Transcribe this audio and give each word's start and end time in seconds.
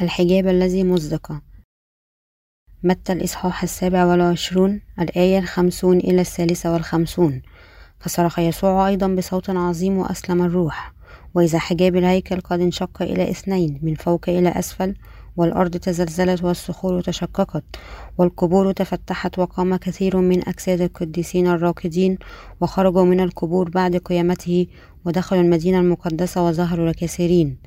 الحجاب 0.00 0.48
الذي 0.48 0.84
مزدق 0.84 1.32
متى 2.82 3.12
الإصحاح 3.12 3.62
السابع 3.62 4.04
والعشرون؟ 4.04 4.80
الآية 5.00 5.38
الخمسون 5.38 5.98
إلى 5.98 6.20
الثالثة 6.20 6.72
والخمسون. 6.72 7.42
فصرخ 8.00 8.38
يسوع 8.38 8.88
أيضا 8.88 9.06
بصوت 9.06 9.50
عظيم 9.50 9.98
وأسلم 9.98 10.42
الروح. 10.42 10.92
وإذا 11.34 11.58
حجاب 11.58 11.96
الهيكل 11.96 12.40
قد 12.40 12.60
انشق 12.60 13.02
إلى 13.02 13.30
اثنين 13.30 13.78
من 13.82 13.94
فوق 13.94 14.28
إلى 14.28 14.48
أسفل 14.48 14.94
والأرض 15.36 15.76
تزلزلت 15.76 16.44
والصخور 16.44 17.00
تشققت 17.00 17.64
والقبور 18.18 18.72
تفتحت 18.72 19.38
وقام 19.38 19.76
كثير 19.76 20.16
من 20.16 20.48
أجساد 20.48 20.80
القديسين 20.80 21.46
الراقدين 21.46 22.18
وخرجوا 22.60 23.04
من 23.04 23.20
القبور 23.20 23.68
بعد 23.70 23.96
قيامته 23.96 24.66
ودخلوا 25.04 25.42
المدينة 25.42 25.78
المقدسة 25.80 26.46
وظهروا 26.46 26.88
لكثيرين 26.88 27.58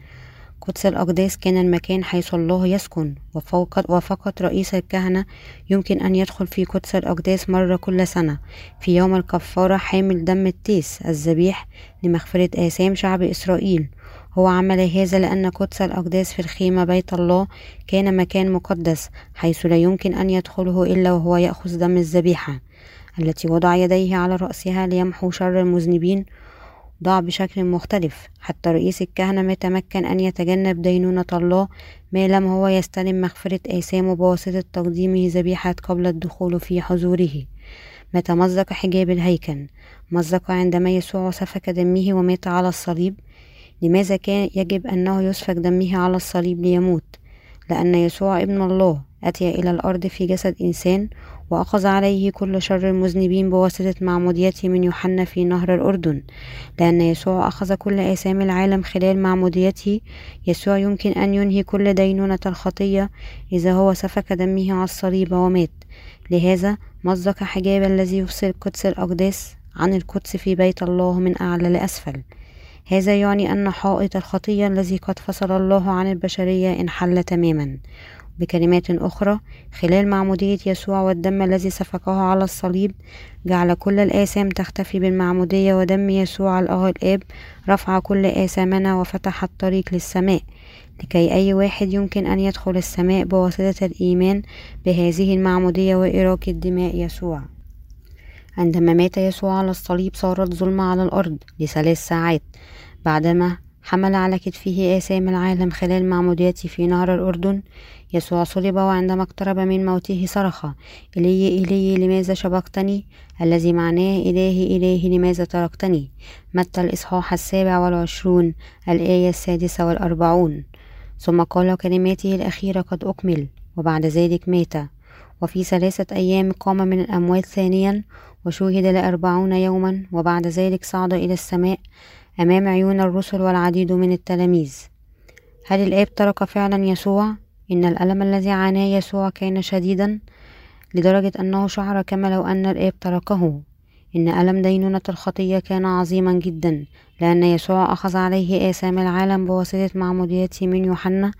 قدس 0.61 0.85
الأقداس 0.85 1.37
كان 1.37 1.57
المكان 1.57 2.03
حيث 2.03 2.33
الله 2.33 2.67
يسكن 2.67 3.15
وفقط, 3.33 3.89
وفقط 3.89 4.41
رئيس 4.41 4.75
الكهنة 4.75 5.25
يمكن 5.69 6.01
أن 6.01 6.15
يدخل 6.15 6.47
في 6.47 6.65
قدس 6.65 6.95
الأقداس 6.95 7.49
مرة 7.49 7.75
كل 7.75 8.07
سنة 8.07 8.39
في 8.79 8.95
يوم 8.95 9.15
الكفارة 9.15 9.77
حامل 9.77 10.25
دم 10.25 10.47
التيس 10.47 11.01
الذبيح 11.01 11.67
لمغفرة 12.03 12.49
آثام 12.67 12.95
شعب 12.95 13.21
إسرائيل. 13.21 13.89
هو 14.33 14.47
عمل 14.47 14.79
هذا 14.79 15.19
لأن 15.19 15.49
قدس 15.49 15.81
الأقداس 15.81 16.33
في 16.33 16.39
الخيمة 16.39 16.83
بيت 16.83 17.13
الله 17.13 17.47
كان 17.87 18.17
مكان 18.17 18.51
مقدس 18.51 19.09
حيث 19.35 19.65
لا 19.65 19.77
يمكن 19.77 20.13
أن 20.13 20.29
يدخله 20.29 20.83
إلا 20.83 21.11
وهو 21.11 21.37
يأخذ 21.37 21.77
دم 21.77 21.97
الذبيحة 21.97 22.59
التي 23.19 23.47
وضع 23.47 23.75
يديه 23.75 24.15
على 24.15 24.35
رأسها 24.35 24.87
ليمحو 24.87 25.31
شر 25.31 25.59
المذنبين 25.59 26.25
ضاع 27.03 27.19
بشكل 27.19 27.63
مختلف. 27.65 28.27
حتى 28.39 28.69
رئيس 28.69 29.01
الكهنة 29.01 29.41
ما 29.41 29.53
تمكن 29.53 30.05
أن 30.05 30.19
يتجنب 30.19 30.81
دينونة 30.81 31.25
الله 31.33 31.67
ما 32.11 32.27
لم 32.27 32.47
هو 32.47 32.67
يستلم 32.67 33.21
مغفرة 33.21 33.59
آثامه 33.67 34.15
بواسطة 34.15 34.63
تقديمه 34.73 35.27
ذبيحة 35.27 35.75
قبل 35.83 36.07
الدخول 36.07 36.59
في 36.59 36.81
حضوره. 36.81 37.45
متى 38.13 38.33
مزق 38.33 38.73
حجاب 38.73 39.09
الهيكل؟ 39.09 39.67
مزق 40.11 40.51
عندما 40.51 40.89
يسوع 40.89 41.31
سفك 41.31 41.69
دمه 41.69 42.13
ومات 42.13 42.47
على 42.47 42.69
الصليب. 42.69 43.19
لماذا 43.81 44.17
كان 44.17 44.49
يجب 44.55 44.87
أنه 44.87 45.21
يسفك 45.21 45.55
دمه 45.55 45.97
على 45.97 46.15
الصليب 46.15 46.61
ليموت؟ 46.61 47.15
لأن 47.69 47.95
يسوع 47.95 48.41
ابن 48.41 48.61
الله. 48.61 49.10
أتي 49.23 49.49
إلى 49.49 49.71
الأرض 49.71 50.07
في 50.07 50.25
جسد 50.25 50.55
إنسان 50.61 51.09
وأخذ 51.49 51.85
عليه 51.85 52.31
كل 52.31 52.61
شر 52.61 52.89
المذنبين 52.89 53.49
بواسطة 53.49 53.95
معموديته 54.01 54.69
من 54.69 54.83
يوحنا 54.83 55.25
في 55.25 55.45
نهر 55.45 55.75
الأردن 55.75 56.21
لأن 56.79 57.01
يسوع 57.01 57.47
أخذ 57.47 57.75
كل 57.75 57.99
آثام 57.99 58.41
العالم 58.41 58.81
خلال 58.81 59.19
معموديته. 59.19 60.01
يسوع 60.47 60.77
يمكن 60.77 61.11
أن 61.11 61.33
ينهي 61.33 61.63
كل 61.63 61.93
دينونة 61.93 62.39
الخطية 62.45 63.09
إذا 63.53 63.73
هو 63.73 63.93
سفك 63.93 64.33
دمه 64.33 64.73
على 64.73 64.83
الصليب 64.83 65.31
ومات. 65.31 65.71
لهذا 66.31 66.77
مزق 67.03 67.43
حجاب 67.43 67.83
الذي 67.83 68.17
يفصل 68.17 68.53
قدس 68.61 68.85
الأقداس 68.85 69.55
عن 69.75 69.93
القدس 69.93 70.37
في 70.37 70.55
بيت 70.55 70.83
الله 70.83 71.19
من 71.19 71.41
أعلى 71.41 71.69
لأسفل. 71.69 72.21
هذا 72.87 73.15
يعني 73.15 73.51
أن 73.51 73.69
حائط 73.69 74.15
الخطية 74.15 74.67
الذي 74.67 74.97
قد 74.97 75.19
فصل 75.19 75.51
الله 75.51 75.91
عن 75.91 76.11
البشرية 76.11 76.81
انحل 76.81 77.23
تماما. 77.23 77.77
بكلمات 78.41 78.91
أخرى 78.91 79.39
خلال 79.79 80.07
معمودية 80.07 80.57
يسوع 80.65 81.01
والدم 81.01 81.41
الذي 81.41 81.69
سفكه 81.69 82.11
على 82.11 82.43
الصليب 82.43 82.91
جعل 83.45 83.73
كل 83.73 83.99
الآثام 83.99 84.49
تختفي 84.49 84.99
بالمعمودية 84.99 85.73
ودم 85.73 86.09
يسوع 86.09 86.59
الله 86.59 86.89
الآب 86.89 87.23
رفع 87.69 87.99
كل 87.99 88.25
آثامنا 88.25 88.95
وفتح 88.95 89.43
الطريق 89.43 89.83
للسماء. 89.91 90.41
لكي 91.03 91.33
أي 91.33 91.53
واحد 91.53 91.93
يمكن 91.93 92.27
أن 92.27 92.39
يدخل 92.39 92.77
السماء 92.77 93.23
بواسطة 93.23 93.85
الإيمان 93.85 94.41
بهذه 94.85 95.35
المعمودية 95.35 95.95
وإراقة 95.95 96.51
دماء 96.51 96.95
يسوع. 96.95 97.41
عندما 98.57 98.93
مات 98.93 99.17
يسوع 99.17 99.53
على 99.53 99.71
الصليب 99.71 100.15
صارت 100.15 100.53
ظلمة 100.53 100.83
على 100.83 101.03
الأرض 101.03 101.37
لثلاث 101.59 102.07
ساعات. 102.07 102.41
بعدما 103.05 103.57
حمل 103.83 104.15
على 104.15 104.39
كتفه 104.39 104.97
آثام 104.97 105.29
العالم 105.29 105.69
خلال 105.69 106.09
معموديته 106.09 106.69
في 106.69 106.87
نهر 106.87 107.15
الأردن. 107.15 107.61
يسوع 108.13 108.43
صلب 108.43 108.75
وعندما 108.75 109.23
اقترب 109.23 109.59
من 109.59 109.85
موته 109.85 110.25
صرخ 110.27 110.65
إلي 111.17 111.47
إلي 111.57 111.95
لماذا 111.95 112.33
شبقتني؟ 112.33 113.05
الذي 113.41 113.73
معناه 113.73 114.17
إلهي 114.17 114.77
إلهي 114.77 115.09
لماذا 115.09 115.45
تركتني؟ 115.45 116.09
متى 116.53 116.81
الإصحاح 116.81 117.33
السابع 117.33 117.79
والعشرون 117.79 118.53
الآية 118.89 119.29
السادسة 119.29 119.87
والأربعون؟ 119.87 120.63
ثم 121.19 121.43
قال 121.43 121.75
كلماته 121.75 122.35
الأخيرة 122.35 122.81
قد 122.81 123.03
أكمل 123.03 123.47
وبعد 123.77 124.05
ذلك 124.05 124.49
مات. 124.49 124.73
وفي 125.41 125.63
ثلاثة 125.63 126.15
أيام 126.15 126.51
قام 126.51 126.77
من 126.77 126.99
الأموات 126.99 127.45
ثانيا 127.45 128.03
وشوهد 128.45 128.85
لأربعون 128.85 129.51
يوما 129.53 130.03
وبعد 130.11 130.47
ذلك 130.47 130.85
صعد 130.85 131.13
إلى 131.13 131.33
السماء. 131.33 131.79
أمام 132.39 132.67
عيون 132.67 132.99
الرسل 132.99 133.41
والعديد 133.41 133.91
من 133.91 134.11
التلاميذ. 134.11 134.75
هل 135.67 135.79
الآب 135.79 136.15
ترك 136.15 136.43
فعلا 136.43 136.85
يسوع؟ 136.85 137.35
إن 137.71 137.85
الألم 137.85 138.21
الذي 138.21 138.51
عاناه 138.51 138.97
يسوع 138.97 139.29
كان 139.29 139.61
شديدا 139.61 140.19
لدرجة 140.95 141.31
أنه 141.39 141.67
شعر 141.67 142.01
كما 142.01 142.27
لو 142.27 142.41
أن 142.41 142.65
الآب 142.65 142.99
تركه. 142.99 143.61
إن 144.15 144.27
ألم 144.27 144.61
دينونة 144.61 145.01
الخطية 145.09 145.59
كان 145.59 145.85
عظيما 145.85 146.33
جدا 146.33 146.85
لأن 147.21 147.43
يسوع 147.43 147.93
أخذ 147.93 148.17
عليه 148.17 148.69
آثام 148.69 148.99
العالم 148.99 149.45
بواسطة 149.45 149.89
معموديته 149.95 150.67
من 150.67 150.85
يوحنا. 150.85 151.31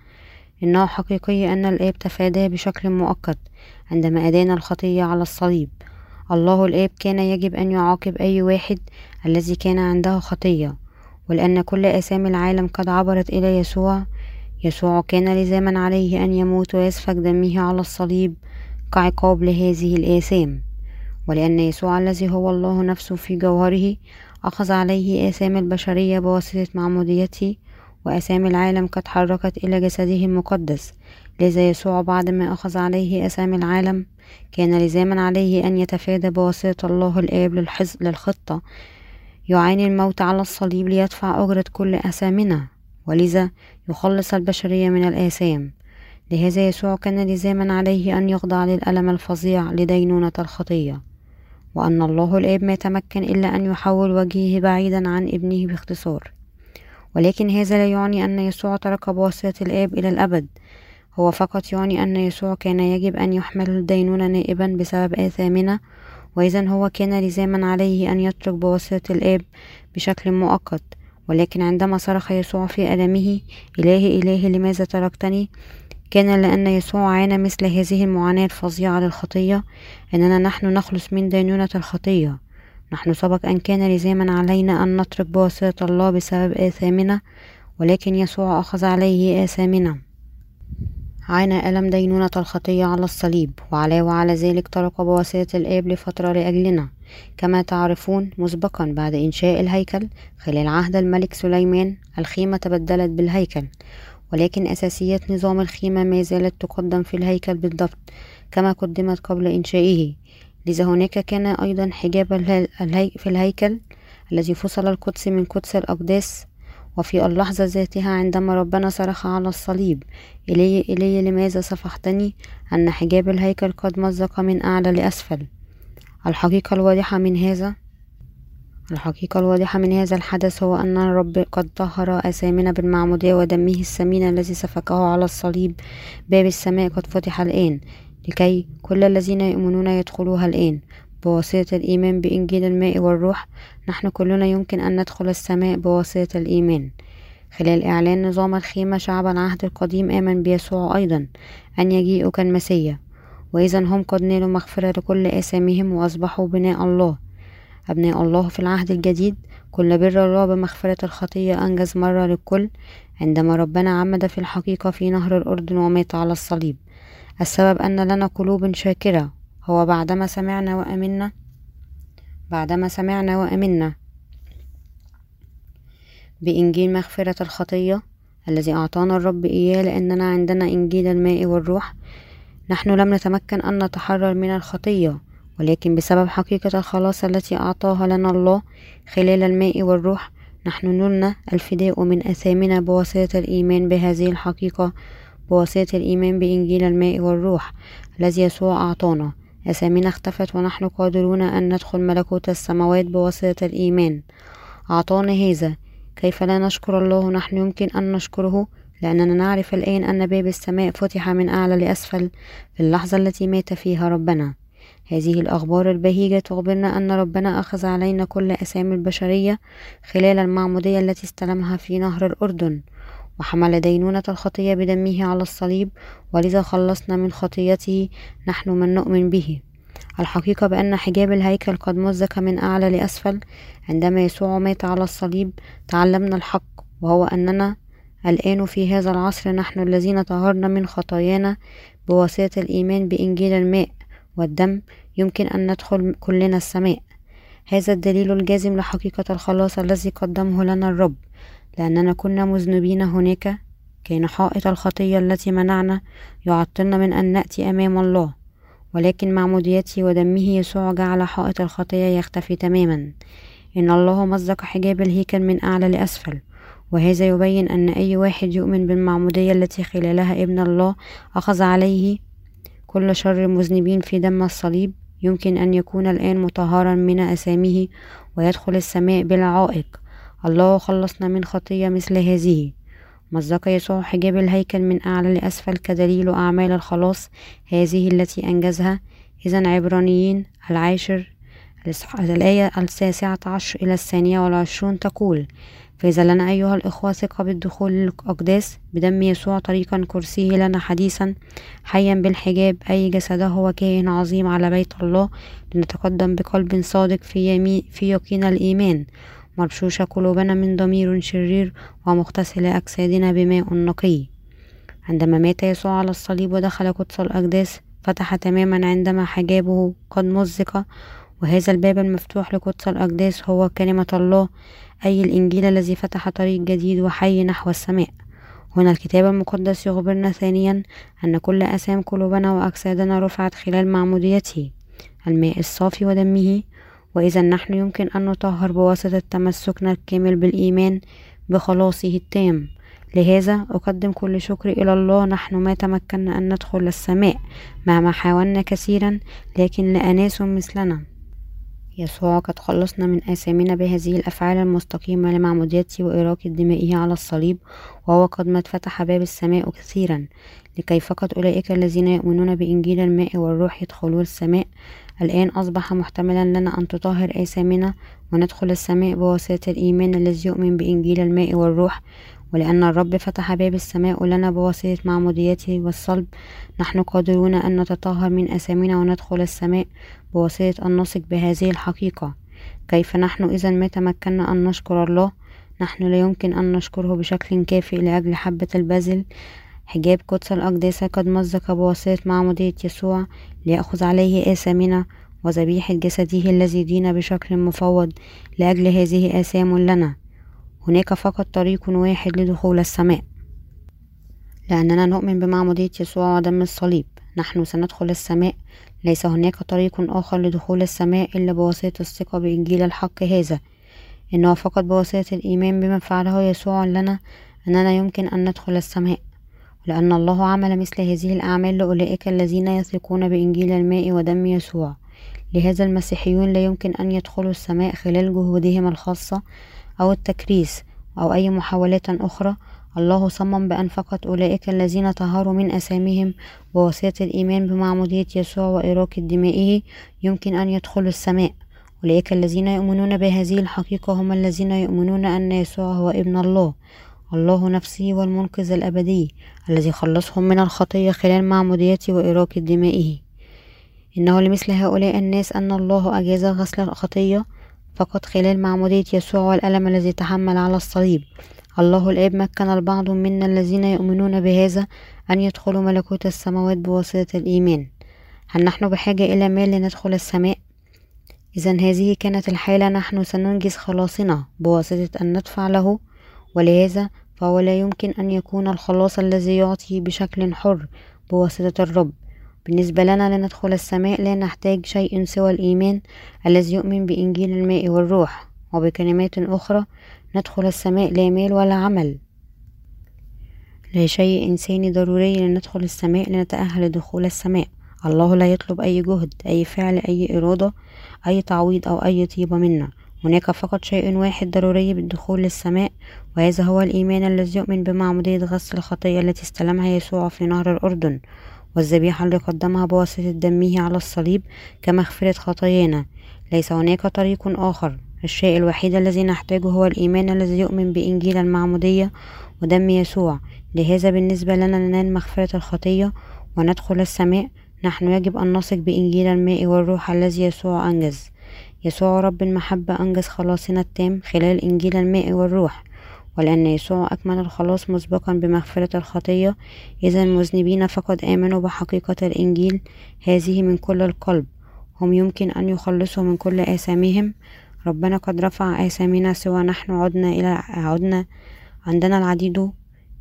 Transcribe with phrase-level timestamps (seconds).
[0.64, 3.38] إنه حقيقي أن الآب تفاداه بشكل مؤقت
[3.92, 5.70] عندما أدان الخطية على الصليب.
[6.32, 8.80] الله الآب كان يجب أن يعاقب أي واحد
[9.26, 10.81] الذي كان عنده خطية.
[11.32, 14.06] ولأن كل آثام العالم قد عبرت إلى يسوع.
[14.64, 18.34] يسوع كان لزاما عليه أن يموت ويسفك دمه على الصليب
[18.94, 20.62] كعقاب لهذه الآثام.
[21.28, 23.96] ولأن يسوع الذي هو الله نفسه في جوهره
[24.44, 27.56] أخذ عليه آثام البشرية بواسطة معموديته
[28.06, 30.94] وآثام العالم قد حركت إلى جسده المقدس.
[31.40, 34.06] لذا يسوع بعد ما أخذ عليه آثام العالم
[34.52, 37.66] كان لزاما عليه أن يتفادى بواسطة الله الآب
[38.02, 38.62] للخطة.
[39.50, 42.68] يعاني الموت على الصليب ليدفع أجرة كل أثامنا.
[43.08, 43.50] ولذا
[43.90, 45.72] يخلص البشرية من الآثام.
[46.32, 51.02] لهذا يسوع كان لزاما عليه أن يخضع للألم الفظيع لدينونة الخطية.
[51.76, 56.32] وأن الله الآب ما تمكن إلا أن يحول وجهه بعيدا عن ابنه باختصار.
[57.16, 60.48] ولكن هذا لا يعني أن يسوع ترك بواسطة الآب إلى الأبد.
[61.20, 65.80] هو فقط يعني أن يسوع كان يجب أن يحمل الدينونة نائبا بسبب آثامنا.
[66.36, 69.42] وإذا هو كان لزاما عليه أن يترك بواسطة الآب
[69.96, 70.84] بشكل مؤقت
[71.30, 73.40] ولكن عندما صرخ يسوع في ألمه
[73.80, 75.50] إلهي إلهي لماذا تركتني؟
[76.12, 79.64] كان لأن يسوع عانى مثل هذه المعاناة الفظيعة للخطية
[80.14, 82.38] أننا نحن نخلص من دينونة الخطية.
[82.94, 87.22] نحن سبق أن كان لزاما علينا أن نترك بواسطة الله بسبب آثامنا
[87.80, 89.98] ولكن يسوع أخذ عليه آثامنا.
[91.30, 96.90] عانى ألم دينونة الخطية على الصليب وعلاوة على ذلك ترك بواسطة الآب لفترة لأجلنا.
[97.38, 100.08] كما تعرفون مسبقا بعد إنشاء الهيكل
[100.38, 103.68] خلال عهد الملك سليمان الخيمة تبدلت بالهيكل.
[104.34, 107.98] ولكن أساسيات نظام الخيمة ما زالت تقدم في الهيكل بالضبط
[108.52, 110.14] كما قدمت قبل إنشائه.
[110.66, 112.28] لذا هناك كان أيضا حجاب
[113.18, 113.80] في الهيكل
[114.32, 116.46] الذي فصل القدس من قدس الأقداس
[116.98, 120.04] وفي اللحظة ذاتها عندما ربنا صرخ على الصليب
[120.50, 122.36] إلي إلي لماذا سفحتني
[122.74, 125.48] أن حجاب الهيكل قد مزق من أعلى لأسفل.
[126.28, 127.76] الحقيقة الواضحة من هذا؟
[128.92, 134.54] الحقيقة الواضحة من هذا الحدث هو أن الرب قد طهر أثامنا بالمعمودية ودمه الثمين الذي
[134.54, 135.80] سفكه على الصليب
[136.30, 137.80] باب السماء قد فتح الآن
[138.28, 140.80] لكي كل الذين يؤمنون يدخلوها الآن.
[141.24, 143.48] بواسطة الإيمان بإنجيل الماء والروح
[143.90, 146.92] نحن كلنا يمكن أن ندخل السماء بواسطة الإيمان.
[147.58, 151.28] خلال إعلان نظام الخيمة شعب العهد القديم آمن بيسوع أيضا
[151.80, 153.00] أن يجيء كالمسيا
[153.54, 157.18] وإذا هم قد نالوا مغفرة لكل آثامهم وأصبحوا بناء الله.
[157.90, 159.36] أبناء الله في العهد الجديد
[159.72, 162.70] كل بر الله بمغفرة الخطية أنجز مرة للكل
[163.22, 166.76] عندما ربنا عمد في الحقيقة في نهر الأردن ومات على الصليب.
[167.42, 169.41] السبب أن لنا قلوب شاكرة.
[169.72, 171.32] هو بعدما سمعنا وأمنا
[172.52, 173.96] بعدما سمعنا وأمنا.
[176.42, 178.02] بإنجيل مغفرة الخطية
[178.48, 181.96] الذي أعطانا الرب إياه لأننا عندنا إنجيل الماء والروح
[182.70, 185.18] نحن لم نتمكن أن نتحرر من الخطية
[185.60, 188.62] ولكن بسبب حقيقة الخلاص التي أعطاها لنا الله
[189.14, 190.32] خلال الماء والروح
[190.68, 194.94] نحن نلنا الفداء من أثامنا بواسطة الإيمان بهذه الحقيقة
[195.50, 197.74] بواسطة الإيمان بإنجيل الماء والروح
[198.20, 199.41] الذي يسوع أعطانا.
[199.68, 204.22] أسامينا اختفت ونحن قادرون أن ندخل ملكوت السماوات بواسطة الإيمان.
[204.92, 205.76] أعطانا هذا.
[206.16, 208.68] كيف لا نشكر الله؟ نحن يمكن أن نشكره
[209.02, 212.30] لأننا نعرف الآن أن باب السماء فتح من أعلى لأسفل
[212.74, 214.54] في اللحظة التي مات فيها ربنا.
[215.08, 219.60] هذه الأخبار البهيجة تخبرنا أن ربنا أخذ علينا كل أسامي البشرية
[220.12, 222.82] خلال المعمودية التي استلمها في نهر الأردن.
[223.40, 225.90] وحمل دينونة الخطية بدمه على الصليب
[226.34, 228.10] ولذا خلصنا من خطيته
[228.48, 229.60] نحن من نؤمن به.
[230.20, 233.40] الحقيقة بأن حجاب الهيكل قد مزق من أعلى لأسفل.
[233.90, 235.52] عندما يسوع مات على الصليب
[235.88, 236.64] تعلمنا الحق
[237.02, 237.76] وهو أننا
[238.26, 241.58] الآن في هذا العصر نحن الذين طهرنا من خطايانا
[242.08, 243.90] بواسطة الإيمان بإنجيل الماء
[244.38, 244.82] والدم.
[245.18, 247.00] يمكن أن ندخل كلنا السماء.
[247.68, 251.16] هذا الدليل الجازم لحقيقة الخلاص الذي قدمه لنا الرب.
[251.78, 253.58] لأننا كنا مذنبين هناك
[254.04, 256.02] كان حائط الخطية التي منعنا
[256.46, 258.34] يعطلنا من أن نأتي أمام الله.
[258.96, 263.12] ولكن معموديته ودمه يسوع جعل حائط الخطية يختفي تماما.
[263.78, 266.40] إن الله مزق حجاب الهيكل من أعلى لأسفل.
[266.92, 270.96] وهذا يبين أن أي واحد يؤمن بالمعمودية التي خلالها ابن الله
[271.36, 272.18] أخذ عليه
[272.88, 277.88] كل شر المذنبين في دم الصليب يمكن أن يكون الآن مطهرا من أسامه
[278.38, 280.01] ويدخل السماء بلا عائق
[280.46, 282.72] الله خلصنا من خطية مثل هذه.
[283.32, 287.30] مزق يسوع حجاب الهيكل من أعلى لأسفل كدليل أعمال الخلاص
[287.68, 289.00] هذه التي أنجزها.
[289.46, 291.32] إذا عبرانيين العاشر
[292.20, 295.48] الآية التاسعة عشر إلى الثانية والعشرون تقول
[296.02, 301.36] فإذا لنا أيها الإخوة ثقة بالدخول للأقداس بدم يسوع طريقا كرسيه لنا حديثا
[301.84, 305.30] حيا بالحجاب أي جسده وكائن عظيم على بيت الله
[305.76, 309.06] لنتقدم بقلب صادق في, يمين في يقين الإيمان.
[309.62, 311.74] مرشوشة قلوبنا من ضمير شرير
[312.08, 314.26] ومغتسلة أجسادنا بماء نقي.
[315.10, 320.86] عندما مات يسوع على الصليب ودخل قدس الأقداس فتح تماما عندما حجابه قد مزق.
[321.42, 324.50] وهذا الباب المفتوح لقدس الأقداس هو كلمة الله
[325.06, 328.10] أي الإنجيل الذي فتح طريق جديد وحي نحو السماء.
[328.78, 330.84] هنا الكتاب المقدس يخبرنا ثانيا
[331.24, 334.72] أن كل أسام قلوبنا وأجسادنا رفعت خلال معموديته.
[335.28, 336.64] الماء الصافي ودمه
[337.16, 341.02] وإذا نحن يمكن أن نطهر بواسطة تمسكنا الكامل بالإيمان
[341.50, 342.68] بخلاصه التام.
[343.16, 345.26] لهذا أقدم كل شكر إلى الله.
[345.26, 347.36] نحن ما تمكنا أن ندخل السماء
[347.88, 349.20] مهما حاولنا كثيرا
[349.58, 351.02] لكن لأناس مثلنا.
[351.98, 357.58] يسوع قد خلصنا من آثامنا بهذه الأفعال المستقيمة لمعموديته وإراقة دمائه على الصليب
[358.08, 360.28] وهو قد ما فتح باب السماء كثيرا.
[360.78, 364.68] لكي فقط أولئك الذين يؤمنون بإنجيل الماء والروح يدخلون السماء؟
[365.22, 367.94] الآن أصبح محتملا لنا أن تطهر آثامنا
[368.34, 372.02] وندخل السماء بواسطة الإيمان الذي يؤمن بإنجيل الماء والروح
[372.54, 376.26] ولأن الرب فتح باب السماء لنا بواسطة معموديته والصلب.
[376.80, 379.88] نحن قادرون أن نتطهر من أثامنا وندخل السماء
[380.34, 382.34] بواسطة أن نثق بهذه الحقيقة.
[382.88, 385.32] كيف نحن إذا؟ ما تمكنا أن نشكر الله.
[385.82, 389.26] نحن لا يمكن أن نشكره بشكل كافي لأجل حبة البذل.
[389.92, 393.26] حجاب قدس الأقداس قد مزق بواسطة معمودية يسوع
[393.66, 395.06] ليأخذ عليه آثامنا
[395.44, 398.12] وذبيحة جسده الذي دين بشكل مفوض
[398.58, 400.16] لأجل هذه آثام لنا.
[400.88, 403.22] هناك فقط طريق واحد لدخول السماء.
[404.70, 407.06] لأننا نؤمن بمعمودية يسوع ودم الصليب.
[407.38, 408.56] نحن سندخل السماء.
[409.04, 413.60] ليس هناك طريق آخر لدخول السماء إلا بواسطة الثقة بإنجيل الحق هذا.
[414.34, 417.20] إنه فقط بواسطة الإيمان بما فعله يسوع لنا
[417.68, 419.20] أننا يمكن أن ندخل السماء.
[419.88, 424.96] لأن الله عمل مثل هذه الأعمال لأولئك الذين يثقون بإنجيل الماء ودم يسوع.
[425.54, 429.42] لهذا المسيحيون لا يمكن أن يدخلوا السماء خلال جهودهم الخاصة
[430.02, 430.84] أو التكريس
[431.18, 432.56] أو أي محاولات أخرى.
[432.98, 436.34] الله صمم بأن فقط أولئك الذين طهروا من أساميهم
[436.74, 439.82] بواسطة الإيمان بمعمودية يسوع وإراقة دمائه
[440.24, 441.52] يمكن أن يدخلوا السماء.
[442.04, 446.74] أولئك الذين يؤمنون بهذه الحقيقة هم الذين يؤمنون أن يسوع هو ابن الله.
[447.34, 449.36] الله نفسه والمنقذ الأبدي
[449.70, 453.18] الذي خلصهم من الخطية خلال معموديته وإراقة دمائه.
[454.18, 457.46] إنه لمثل هؤلاء الناس أن الله أجاز غسل الخطية
[457.96, 461.22] فقط خلال معمودية يسوع والألم الذي تحمل على الصليب.
[461.80, 464.88] الله الآب مكن البعض منا الذين يؤمنون بهذا
[465.30, 467.90] أن يدخلوا ملكوت السماوات بواسطة الإيمان.
[468.50, 470.58] هل نحن بحاجة إلى مال لندخل السماء؟
[471.58, 476.00] إذا هذه كانت الحالة نحن سننجز خلاصنا بواسطة أن ندفع له
[476.56, 477.10] ولهذا
[477.42, 480.88] فهو لا يمكن أن يكون الخلاص الذي يعطي بشكل حر
[481.30, 482.12] بواسطة الرب.
[482.66, 486.02] بالنسبة لنا لندخل السماء لا نحتاج شيء سوى الإيمان
[486.46, 488.50] الذي يؤمن بإنجيل الماء والروح.
[488.74, 489.86] وبكلمات أخرى
[490.36, 492.18] ندخل السماء لا مال ولا عمل.
[493.94, 497.68] لا شيء إنساني ضروري لندخل السماء لنتأهل لدخول السماء.
[498.06, 500.74] الله لا يطلب أي جهد أي فعل أي إرادة
[501.28, 502.90] أي تعويض أو أي طيبة منا.
[503.24, 505.92] هناك فقط شيء واحد ضروري بالدخول للسماء
[506.38, 511.20] وهذا هو الإيمان الذي يؤمن بمعمودية غسل الخطية التي استلمها يسوع في نهر الأردن
[511.76, 514.42] والذبيحة اللي قدمها بواسطة دمه على الصليب
[514.82, 516.06] كمغفرة خطايانا.
[516.52, 517.98] ليس هناك طريق آخر.
[518.24, 522.12] الشيء الوحيد الذي نحتاجه هو الإيمان الذي يؤمن بإنجيل المعمودية
[522.62, 523.40] ودم يسوع.
[523.76, 526.14] لهذا بالنسبة لنا ننال مغفرة الخطية
[526.58, 527.48] وندخل السماء.
[527.84, 531.31] نحن يجب أن نثق بإنجيل الماء والروح الذي يسوع أنجز.
[531.84, 535.84] يسوع رب المحبة أنجز خلاصنا التام خلال إنجيل الماء والروح
[536.38, 539.58] ولأن يسوع أكمل الخلاص مسبقا بمغفرة الخطية
[540.04, 542.82] إذا المذنبين فقد آمنوا بحقيقة الإنجيل
[543.24, 544.46] هذه من كل القلب
[545.02, 547.34] هم يمكن أن يخلصوا من كل آثامهم.
[547.88, 551.26] ربنا قد رفع آثامنا سوى نحن عدنا إلى عدنا
[551.86, 552.72] عندنا العديد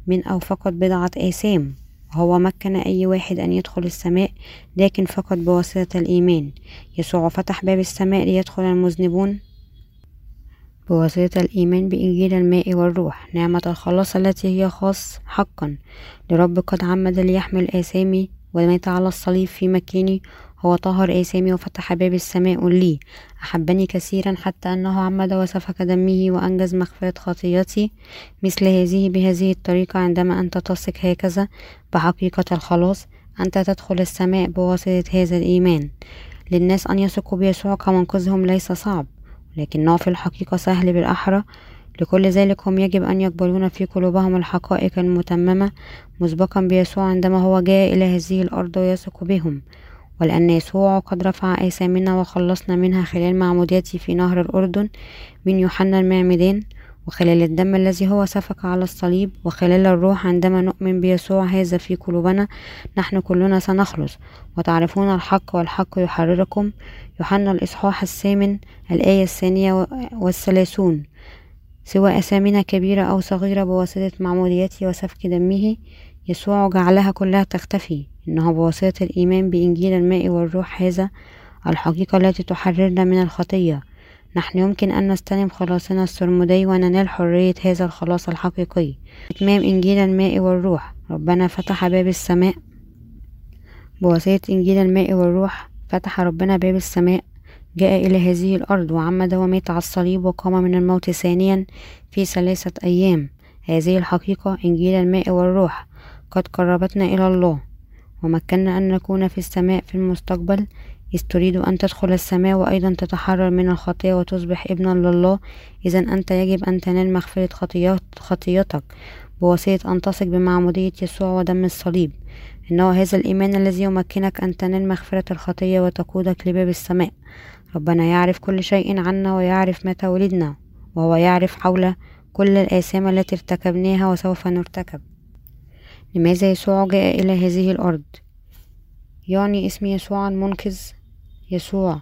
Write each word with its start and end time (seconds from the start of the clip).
من 0.06 0.24
أو 0.24 0.38
فقط 0.38 0.72
بضعة 0.72 1.10
آثام. 1.16 1.74
وهو 2.14 2.38
مكن 2.38 2.76
أي 2.76 3.06
واحد 3.06 3.38
أن 3.38 3.52
يدخل 3.52 3.82
السماء 3.84 4.30
لكن 4.76 5.04
فقط 5.04 5.38
بواسطة 5.38 5.98
الإيمان. 5.98 6.50
يسوع 6.98 7.28
فتح 7.28 7.64
باب 7.64 7.78
السماء 7.78 8.24
ليدخل 8.24 8.62
المذنبون. 8.62 9.40
بواسطة 10.88 11.40
الإيمان 11.40 11.88
بإنجيل 11.88 12.34
الماء 12.34 12.74
والروح. 12.74 13.34
نعمة 13.34 13.62
الخلاص 13.66 14.16
التي 14.16 14.48
هي 14.48 14.70
خاص 14.70 15.20
حقا. 15.26 15.76
لرب 16.30 16.58
قد 16.58 16.84
عمد 16.84 17.18
ليحمل 17.18 17.70
آثامي 17.70 18.30
ومات 18.54 18.88
على 18.88 19.08
الصليب 19.08 19.48
في 19.48 19.68
مكاني 19.68 20.22
هو 20.60 20.76
طهر 20.76 21.20
آثامي 21.20 21.52
وفتح 21.52 21.94
باب 21.94 22.14
السماء 22.14 22.68
لي. 22.68 23.00
أحبني 23.42 23.86
كثيرا 23.86 24.34
حتى 24.36 24.72
أنه 24.72 25.00
عمد 25.00 25.32
وسفك 25.32 25.82
دمه 25.82 26.26
وأنجز 26.30 26.74
مغفرة 26.74 27.14
خطيتي 27.18 27.92
مثل 28.42 28.64
هذه 28.64 29.08
بهذه 29.08 29.50
الطريقة 29.52 29.98
عندما 29.98 30.40
أنت 30.40 30.58
تثق 30.58 30.92
هكذا 31.00 31.48
بحقيقة 31.92 32.44
الخلاص. 32.52 33.06
أنت 33.40 33.58
تدخل 33.58 34.00
السماء 34.00 34.48
بواسطة 34.48 35.04
هذا 35.12 35.36
الإيمان. 35.36 35.90
للناس 36.50 36.86
أن 36.86 36.98
يثقوا 36.98 37.38
بيسوع 37.38 37.74
كمنقذهم 37.74 38.46
ليس 38.46 38.72
صعب 38.72 39.06
لكنه 39.56 39.96
في 39.96 40.10
الحقيقة 40.10 40.56
سهل 40.56 40.92
بالأحرى. 40.92 41.42
لكل 42.00 42.26
ذلك 42.26 42.68
هم 42.68 42.78
يجب 42.78 43.02
أن 43.02 43.20
يقبلون 43.20 43.68
في 43.68 43.84
قلوبهم 43.84 44.36
الحقائق 44.36 44.98
المتممة. 44.98 45.72
مسبقا 46.20 46.60
بيسوع 46.60 47.04
عندما 47.04 47.38
هو 47.38 47.60
جاء 47.60 47.92
إلى 47.92 48.04
هذه 48.16 48.42
الأرض 48.42 48.76
ويثق 48.76 49.24
بهم. 49.24 49.62
ولأن 50.20 50.50
يسوع 50.50 50.98
قد 50.98 51.22
رفع 51.22 51.54
آثامنا 51.66 52.20
وخلصنا 52.20 52.76
منها 52.76 53.02
خلال 53.02 53.36
معموديته 53.36 53.98
في 53.98 54.14
نهر 54.14 54.40
الأردن 54.40 54.88
من 55.46 55.58
يوحنا 55.58 56.00
المعمدان 56.00 56.62
وخلال 57.06 57.42
الدم 57.42 57.74
الذي 57.74 58.08
هو 58.08 58.26
سفك 58.26 58.64
على 58.64 58.82
الصليب 58.82 59.30
وخلال 59.44 59.86
الروح 59.86 60.26
عندما 60.26 60.62
نؤمن 60.62 61.00
بيسوع 61.00 61.44
هذا 61.44 61.78
في 61.78 61.94
قلوبنا 61.94 62.48
نحن 62.98 63.20
كلنا 63.20 63.58
سنخلص. 63.58 64.18
وتعرفون 64.58 65.14
الحق 65.14 65.56
والحق 65.56 65.88
يحرركم. 65.96 66.70
يوحنا 67.20 67.52
الإصحاح 67.52 68.02
الثامن 68.02 68.58
الآية 68.90 69.22
الثانية 69.22 69.86
والثلاثون. 70.12 71.02
سواء 71.84 72.18
أسامنا 72.18 72.62
كبيرة 72.62 73.02
أو 73.02 73.20
صغيرة 73.20 73.64
بواسطة 73.64 74.12
معموديته 74.20 74.86
وسفك 74.86 75.26
دمه 75.26 75.76
يسوع 76.28 76.68
جعلها 76.68 77.10
كلها 77.10 77.44
تختفي. 77.44 78.09
إنه 78.28 78.52
بواسطة 78.52 79.04
الإيمان 79.04 79.50
بإنجيل 79.50 79.92
الماء 79.92 80.28
والروح 80.28 80.82
هذا 80.82 81.10
الحقيقة 81.66 82.18
التي 82.18 82.42
تحررنا 82.42 83.04
من 83.04 83.22
الخطية. 83.22 83.82
نحن 84.36 84.58
يمكن 84.58 84.90
أن 84.90 85.12
نستلم 85.12 85.48
خلاصنا 85.48 86.04
السرمدي 86.04 86.66
وننال 86.66 87.08
حرية 87.08 87.54
هذا 87.64 87.84
الخلاص 87.84 88.28
الحقيقي. 88.28 88.94
إتمام 89.30 89.62
إنجيل 89.62 89.98
الماء 89.98 90.38
والروح. 90.38 90.94
ربنا 91.10 91.46
فتح 91.46 91.88
باب 91.88 92.06
السماء. 92.06 92.54
بواسطة 94.02 94.52
إنجيل 94.52 94.78
الماء 94.78 95.12
والروح. 95.12 95.70
فتح 95.88 96.20
ربنا 96.20 96.56
باب 96.56 96.76
السماء. 96.76 97.24
جاء 97.76 98.06
إلى 98.06 98.30
هذه 98.30 98.56
الأرض 98.56 98.90
وعمد 98.90 99.34
ومات 99.34 99.70
على 99.70 99.78
الصليب 99.78 100.24
وقام 100.24 100.52
من 100.52 100.74
الموت 100.74 101.10
ثانيا 101.10 101.66
في 102.10 102.24
ثلاثة 102.24 102.72
أيام. 102.84 103.30
هذه 103.64 103.98
الحقيقة 103.98 104.58
إنجيل 104.64 104.94
الماء 104.94 105.30
والروح. 105.30 105.86
قد 106.30 106.48
قربتنا 106.48 107.04
إلى 107.04 107.28
الله. 107.28 107.69
ومكنا 108.22 108.78
أن 108.78 108.88
نكون 108.88 109.28
في 109.28 109.38
السماء 109.38 109.82
في 109.86 109.94
المستقبل. 109.94 110.66
إذ 111.14 111.20
تريد 111.28 111.56
أن 111.56 111.78
تدخل 111.78 112.12
السماء 112.12 112.54
وأيضا 112.56 112.94
تتحرر 112.98 113.50
من 113.50 113.68
الخطية 113.68 114.14
وتصبح 114.14 114.66
ابنا 114.70 115.08
لله. 115.08 115.38
إذا 115.86 115.98
أنت 115.98 116.30
يجب 116.30 116.64
أن 116.64 116.80
تنال 116.80 117.12
مغفرة 117.12 117.48
خطيات 117.52 118.02
خطيتك 118.18 118.82
بواسطة 119.40 119.92
أن 119.92 120.00
تثق 120.00 120.26
بمعمودية 120.26 120.92
يسوع 121.02 121.28
ودم 121.28 121.64
الصليب. 121.64 122.12
إنه 122.70 122.90
هذا 122.90 123.18
الإيمان 123.18 123.54
الذي 123.54 123.82
يمكنك 123.82 124.40
أن 124.40 124.56
تنال 124.56 124.88
مغفرة 124.88 125.24
الخطية 125.30 125.80
وتقودك 125.80 126.48
لباب 126.48 126.68
السماء. 126.68 127.10
ربنا 127.76 128.04
يعرف 128.04 128.38
كل 128.38 128.62
شيء 128.62 129.00
عنا 129.00 129.36
ويعرف 129.36 129.86
متى 129.86 130.06
ولدنا 130.06 130.56
وهو 130.94 131.14
يعرف 131.14 131.56
حول 131.56 131.94
كل 132.32 132.56
الآثام 132.56 133.08
التي 133.08 133.34
ارتكبناها 133.36 134.10
وسوف 134.10 134.46
نرتكب. 134.46 135.00
لماذا 136.14 136.50
يسوع 136.50 136.86
جاء 136.86 137.20
إلى 137.20 137.46
هذه 137.46 137.70
الأرض؟ 137.70 138.02
يعني 139.28 139.66
اسم 139.66 139.86
يسوع 139.86 140.28
المنقذ 140.28 140.78
يسوع. 141.50 142.00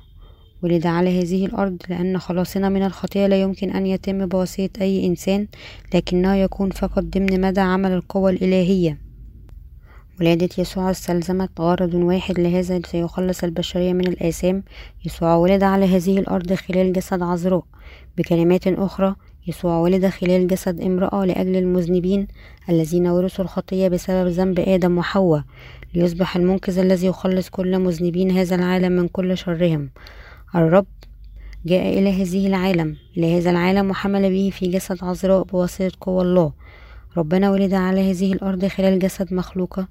ولد 0.63 0.87
على 0.87 1.23
هذه 1.23 1.47
الأرض 1.47 1.77
لأن 1.89 2.19
خلاصنا 2.19 2.69
من 2.69 2.83
الخطية 2.83 3.27
لا 3.27 3.43
يمكن 3.43 3.71
أن 3.71 3.87
يتم 3.87 4.27
بواسطة 4.27 4.83
أي 4.83 5.07
إنسان 5.07 5.49
لكنه 5.95 6.35
يكون 6.35 6.71
فقط 6.71 7.03
ضمن 7.03 7.41
مدى 7.41 7.61
عمل 7.61 7.93
القوى 7.93 8.33
الإلهية. 8.33 8.99
ولادة 10.21 10.49
يسوع 10.59 10.91
استلزمت 10.91 11.61
غرض 11.61 11.95
واحد 11.95 12.41
لهذا 12.41 12.81
سيخلص 12.87 13.45
البشرية 13.45 13.93
من 13.93 14.07
الآثام. 14.07 14.65
يسوع 15.05 15.35
ولد 15.35 15.63
على 15.63 15.97
هذه 15.97 16.19
الأرض 16.19 16.53
خلال 16.53 16.93
جسد 16.93 17.23
عذراء. 17.23 17.65
بكلمات 18.17 18.67
أخرى 18.67 19.15
يسوع 19.49 19.79
ولد 19.79 20.07
خلال 20.07 20.47
جسد 20.47 20.81
امرأة 20.81 21.25
لأجل 21.25 21.57
المذنبين 21.57 22.27
الذين 22.69 23.07
ورثوا 23.07 23.45
الخطية 23.45 23.89
بسبب 23.89 24.29
ذنب 24.29 24.61
آدم 24.61 24.99
وحواء 24.99 25.43
ليصبح 25.95 26.37
المنقذ 26.37 26.79
الذي 26.79 27.07
يخلص 27.07 27.49
كل 27.49 27.79
مذنبين 27.79 28.31
هذا 28.31 28.55
العالم 28.57 28.93
من 28.93 29.09
كل 29.09 29.37
شرهم. 29.37 29.91
الرب 30.55 30.87
جاء 31.67 31.99
إلى 31.99 32.23
هذه 32.23 32.47
العالم 32.47 32.97
إلى 33.17 33.39
هذا 33.39 33.51
العالم 33.51 33.91
وحمل 33.91 34.31
به 34.31 34.51
في 34.53 34.67
جسد 34.67 35.05
عذراء 35.05 35.43
بواسطة 35.43 35.91
قوى 36.01 36.23
الله. 36.23 36.53
ربنا 37.17 37.51
ولد 37.51 37.75
على 37.75 38.11
هذه 38.11 38.33
الأرض 38.33 38.67
خلال 38.67 38.99
جسد 38.99 39.35
مخلوقة 39.35 39.89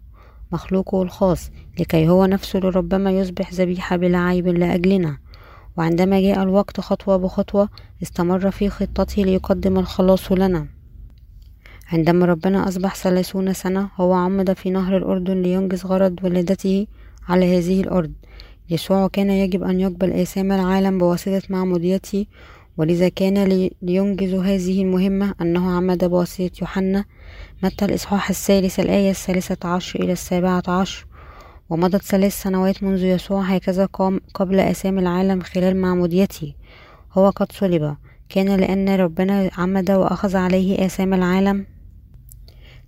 مخلوقه 0.52 1.04
الخاص 1.04 1.52
لكي 1.80 2.10
هو 2.10 2.26
نفسه 2.26 2.60
لربما 2.60 3.12
يصبح 3.12 3.54
ذبيحة 3.54 3.98
بلا 3.98 4.18
عيب 4.18 4.48
لأجلنا. 4.48 5.18
وعندما 5.77 6.22
جاء 6.22 6.43
الوقت 6.43 6.79
خطوة 6.79 7.17
بخطوة 7.17 7.69
استمر 8.03 8.51
في 8.51 8.69
خطته 8.69 9.24
ليقدم 9.24 9.79
الخلاص 9.79 10.31
لنا. 10.31 10.67
عندما 11.91 12.25
ربنا 12.25 12.67
أصبح 12.67 12.96
ثلاثون 12.96 13.53
سنة 13.53 13.89
هو 13.96 14.13
عمد 14.13 14.53
في 14.53 14.69
نهر 14.69 14.98
الأردن 14.98 15.41
لينجز 15.41 15.86
غرض 15.86 16.19
ولادته 16.24 16.88
على 17.29 17.57
هذه 17.57 17.81
الأرض. 17.81 18.12
يسوع 18.69 19.07
كان 19.07 19.29
يجب 19.29 19.63
أن 19.63 19.79
يقبل 19.79 20.12
آثام 20.12 20.51
العالم 20.51 20.98
بواسطة 20.98 21.41
معموديته 21.50 22.25
ولذا 22.77 23.10
كان 23.10 23.69
لينجز 23.81 24.34
هذه 24.34 24.81
المهمة 24.81 25.34
أنه 25.41 25.72
عمد 25.72 26.05
بواسطة 26.05 26.51
يوحنا 26.62 27.05
متى 27.63 27.86
الإصحاح 27.86 28.29
الثالث 28.29 28.79
الآية 28.79 29.10
الثالثة 29.10 29.69
عشر 29.69 30.00
إلى 30.00 30.12
السابعة 30.12 30.63
عشر. 30.67 31.05
ومضت 31.70 32.02
ثلاث 32.02 32.42
سنوات 32.42 32.84
منذ 32.84 33.04
يسوع 33.04 33.42
هكذا 33.42 33.86
قام 33.86 34.20
قبل 34.34 34.60
أسام 34.60 35.00
العالم 35.00 35.42
خلال 35.42 35.78
معموديته. 35.78 36.54
هو 37.14 37.30
قد 37.30 37.52
صلب. 37.52 37.96
كان 38.30 38.56
لأن 38.56 38.90
ربنا 38.90 39.50
عمد 39.58 39.92
وأخذ 39.92 40.36
عليه 40.36 40.86
آثام 40.86 41.14
العالم. 41.14 41.66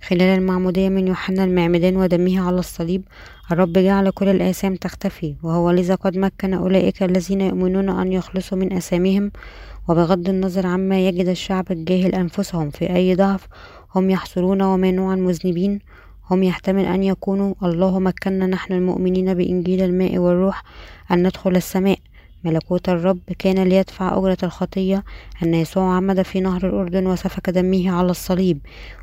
خلال 0.02 0.22
المعمودية 0.22 0.90
من 0.90 1.08
يوحنا 1.08 1.44
المعمدان 1.44 1.96
ودمه 1.98 2.48
على 2.48 2.60
الصليب 2.60 3.04
الرب 3.52 3.74
جعل 3.74 4.10
كل 4.10 4.30
الآثام 4.30 4.76
تختفي 4.76 5.36
وهو 5.44 5.72
لذا 5.72 5.96
قد 5.96 6.18
مكن 6.18 6.54
أولئك 6.54 7.04
الذين 7.04 7.42
يؤمنون 7.42 7.90
أن 7.90 8.14
يخلصوا 8.14 8.58
من 8.58 8.74
آثامهم 8.74 9.32
وبغض 9.88 10.30
النظر 10.30 10.68
عما 10.68 11.08
يجد 11.08 11.28
الشعب 11.28 11.72
الجاهل 11.72 12.16
أنفسهم 12.16 12.70
في 12.70 12.96
أي 12.96 13.16
ضعف 13.16 13.48
هم 13.96 14.10
يحصرون 14.10 14.62
ومانوعا 14.62 15.16
مذنبين 15.16 15.80
هم 16.32 16.44
يحتمل 16.44 16.86
أن 16.86 17.04
يكونوا 17.04 17.54
الله 17.64 18.00
مكننا 18.00 18.46
نحن 18.46 18.74
المؤمنين 18.74 19.34
بإنجيل 19.34 19.82
الماء 19.82 20.18
والروح 20.18 20.64
أن 21.12 21.28
ندخل 21.28 21.56
السماء. 21.56 22.00
ملكوت 22.44 22.90
الرب 22.90 23.20
كان 23.40 23.64
ليدفع 23.64 24.18
أجرة 24.18 24.38
الخطية 24.44 25.04
أن 25.44 25.54
يسوع 25.54 25.96
عمد 25.96 26.22
في 26.22 26.40
نهر 26.40 26.68
الأردن 26.68 27.08
وسفك 27.08 27.50
دمه 27.50 27.92
على 27.92 28.12
الصليب 28.12 28.60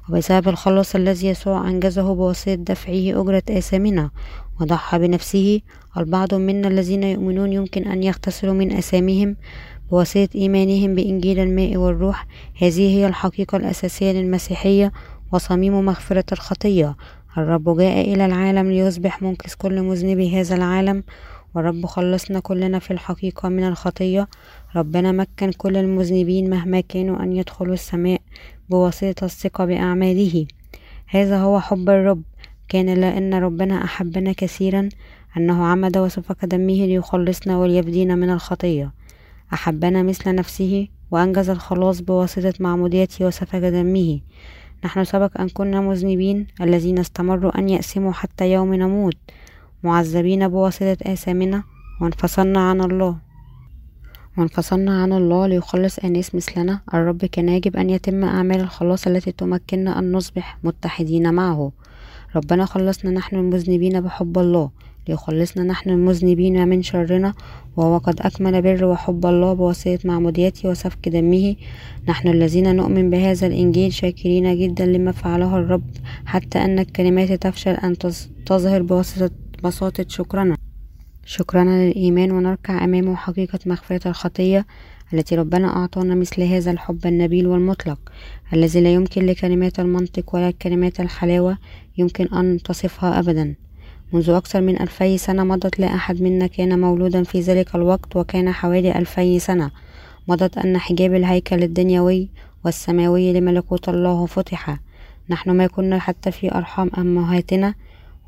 وبسبب 0.08 0.48
الخلاص 0.48 0.94
الذي 0.94 1.26
يسوع 1.26 1.68
أنجزه 1.68 2.14
بواسطة 2.14 2.54
دفعه 2.54 3.22
أجرة 3.22 3.42
آثامنا 3.50 4.10
وضحى 4.60 4.98
بنفسه 4.98 5.60
البعض 5.96 6.34
منا 6.34 6.68
الذين 6.68 7.02
يؤمنون 7.02 7.52
يمكن 7.52 7.84
أن 7.84 8.02
يغتسلوا 8.02 8.54
من 8.54 8.72
آثامهم 8.72 9.36
بواسطة 9.90 10.28
إيمانهم 10.34 10.94
بإنجيل 10.94 11.38
الماء 11.38 11.76
والروح. 11.76 12.26
هذه 12.62 12.96
هي 12.96 13.06
الحقيقة 13.06 13.56
الأساسية 13.56 14.12
للمسيحية 14.12 14.92
وصميم 15.32 15.84
مغفرة 15.84 16.24
الخطية. 16.32 16.96
الرب 17.38 17.78
جاء 17.78 18.14
إلى 18.14 18.26
العالم 18.26 18.70
ليصبح 18.70 19.22
منقذ 19.22 19.52
كل 19.58 19.82
مذنبي 19.82 20.40
هذا 20.40 20.54
العالم 20.56 21.02
والرب 21.54 21.86
خلصنا 21.86 22.40
كلنا 22.40 22.78
في 22.78 22.90
الحقيقة 22.90 23.48
من 23.48 23.68
الخطية. 23.68 24.28
ربنا 24.76 25.12
مكن 25.12 25.52
كل 25.52 25.76
المذنبين 25.76 26.50
مهما 26.50 26.80
كانوا 26.80 27.22
أن 27.22 27.32
يدخلوا 27.32 27.74
السماء 27.74 28.20
بواسطة 28.70 29.24
الثقة 29.24 29.64
بأعماله. 29.64 30.46
هذا 31.06 31.38
هو 31.38 31.60
حب 31.60 31.88
الرب. 31.90 32.22
كان 32.68 32.94
لأن 32.94 33.34
ربنا 33.34 33.84
أحبنا 33.84 34.32
كثيرا 34.32 34.88
أنه 35.36 35.64
عمد 35.64 35.98
وسفك 35.98 36.44
دمه 36.44 36.86
ليخلصنا 36.86 37.58
وليفدينا 37.58 38.14
من 38.14 38.30
الخطية. 38.30 38.92
أحبنا 39.52 40.02
مثل 40.02 40.34
نفسه 40.34 40.88
وأنجز 41.10 41.50
الخلاص 41.50 42.00
بواسطة 42.00 42.54
معموديته 42.60 43.26
وسفك 43.26 43.56
دمه 43.56 44.20
نحن 44.86 45.04
سبق 45.04 45.40
أن 45.40 45.48
كنا 45.48 45.80
مذنبين 45.80 46.46
الذين 46.60 46.98
استمروا 46.98 47.58
أن 47.58 47.68
يأسموا 47.68 48.12
حتى 48.12 48.52
يوم 48.52 48.74
نموت 48.74 49.16
معذبين 49.82 50.48
بواسطة 50.48 50.96
آثامنا. 51.02 51.62
وانفصلنا 52.00 52.70
عن 52.70 52.80
الله. 52.80 53.16
وانفصلنا 54.38 55.02
عن 55.02 55.12
الله 55.12 55.46
ليخلص 55.46 55.98
أناس 55.98 56.34
مثلنا 56.34 56.80
الرب 56.94 57.24
كان 57.24 57.48
يجب 57.48 57.76
أن 57.76 57.90
يتم 57.90 58.24
أعمال 58.24 58.60
الخلاص 58.60 59.06
التي 59.06 59.32
تمكننا 59.32 59.98
أن 59.98 60.12
نصبح 60.12 60.58
متحدين 60.64 61.34
معه. 61.34 61.72
ربنا 62.36 62.64
خلصنا 62.64 63.10
نحن 63.10 63.36
المذنبين 63.36 64.00
بحب 64.00 64.38
الله. 64.38 64.70
ليخلصنا 65.08 65.64
نحن 65.64 65.90
المذنبين 65.90 66.68
من 66.68 66.82
شرنا 66.82 67.34
وهو 67.76 67.98
قد 67.98 68.20
أكمل 68.20 68.62
بر 68.62 68.84
وحب 68.84 69.26
الله 69.26 69.52
بواسطة 69.52 69.98
معموديته 70.04 70.68
وسفك 70.68 71.08
دمه. 71.08 71.56
نحن 72.08 72.28
الذين 72.28 72.76
نؤمن 72.76 73.10
بهذا 73.10 73.46
الإنجيل 73.46 73.92
شاكرين 73.92 74.58
جدا 74.58 74.86
لما 74.86 75.12
فعله 75.12 75.56
الرب 75.56 75.90
حتى 76.26 76.58
أن 76.58 76.78
الكلمات 76.78 77.32
تفشل 77.32 77.70
أن 77.70 77.96
تظهر 78.46 78.82
بواسطة 78.82 79.30
بساطة 79.64 80.04
شكرنا. 80.08 80.56
شكرنا 81.24 81.86
للإيمان 81.86 82.30
ونركع 82.30 82.84
أمامه 82.84 83.16
حقيقة 83.16 83.58
مغفرة 83.66 84.08
الخطية 84.08 84.66
التي 85.14 85.36
ربنا 85.36 85.76
أعطانا 85.76 86.14
مثل 86.14 86.42
هذا 86.42 86.70
الحب 86.70 87.06
النبيل 87.06 87.46
والمطلق 87.46 87.98
الذي 88.52 88.80
لا 88.80 88.92
يمكن 88.92 89.26
لكلمات 89.26 89.80
المنطق 89.80 90.34
ولا 90.34 90.50
كلمات 90.50 91.00
الحلاوة 91.00 91.58
يمكن 91.98 92.26
أن 92.34 92.62
تصفها 92.62 93.18
أبدا. 93.18 93.54
منذ 94.12 94.30
أكثر 94.30 94.60
من 94.60 94.80
ألفي 94.80 95.18
سنة 95.18 95.44
مضت 95.44 95.80
لا 95.80 95.94
أحد 95.94 96.22
منا 96.22 96.46
كان 96.46 96.80
مولودا 96.80 97.22
في 97.22 97.40
ذلك 97.40 97.74
الوقت 97.74 98.16
وكان 98.16 98.52
حوالي 98.52 98.98
ألفي 98.98 99.38
سنة. 99.38 99.70
مضت 100.28 100.58
أن 100.58 100.78
حجاب 100.78 101.14
الهيكل 101.14 101.62
الدنيوي 101.62 102.28
والسماوي 102.64 103.32
لملكوت 103.32 103.88
الله 103.88 104.26
فتح. 104.26 104.78
نحن 105.28 105.50
ما 105.50 105.66
كنا 105.66 105.98
حتى 105.98 106.30
في 106.30 106.54
أرحام 106.54 106.90
أمهاتنا 106.98 107.74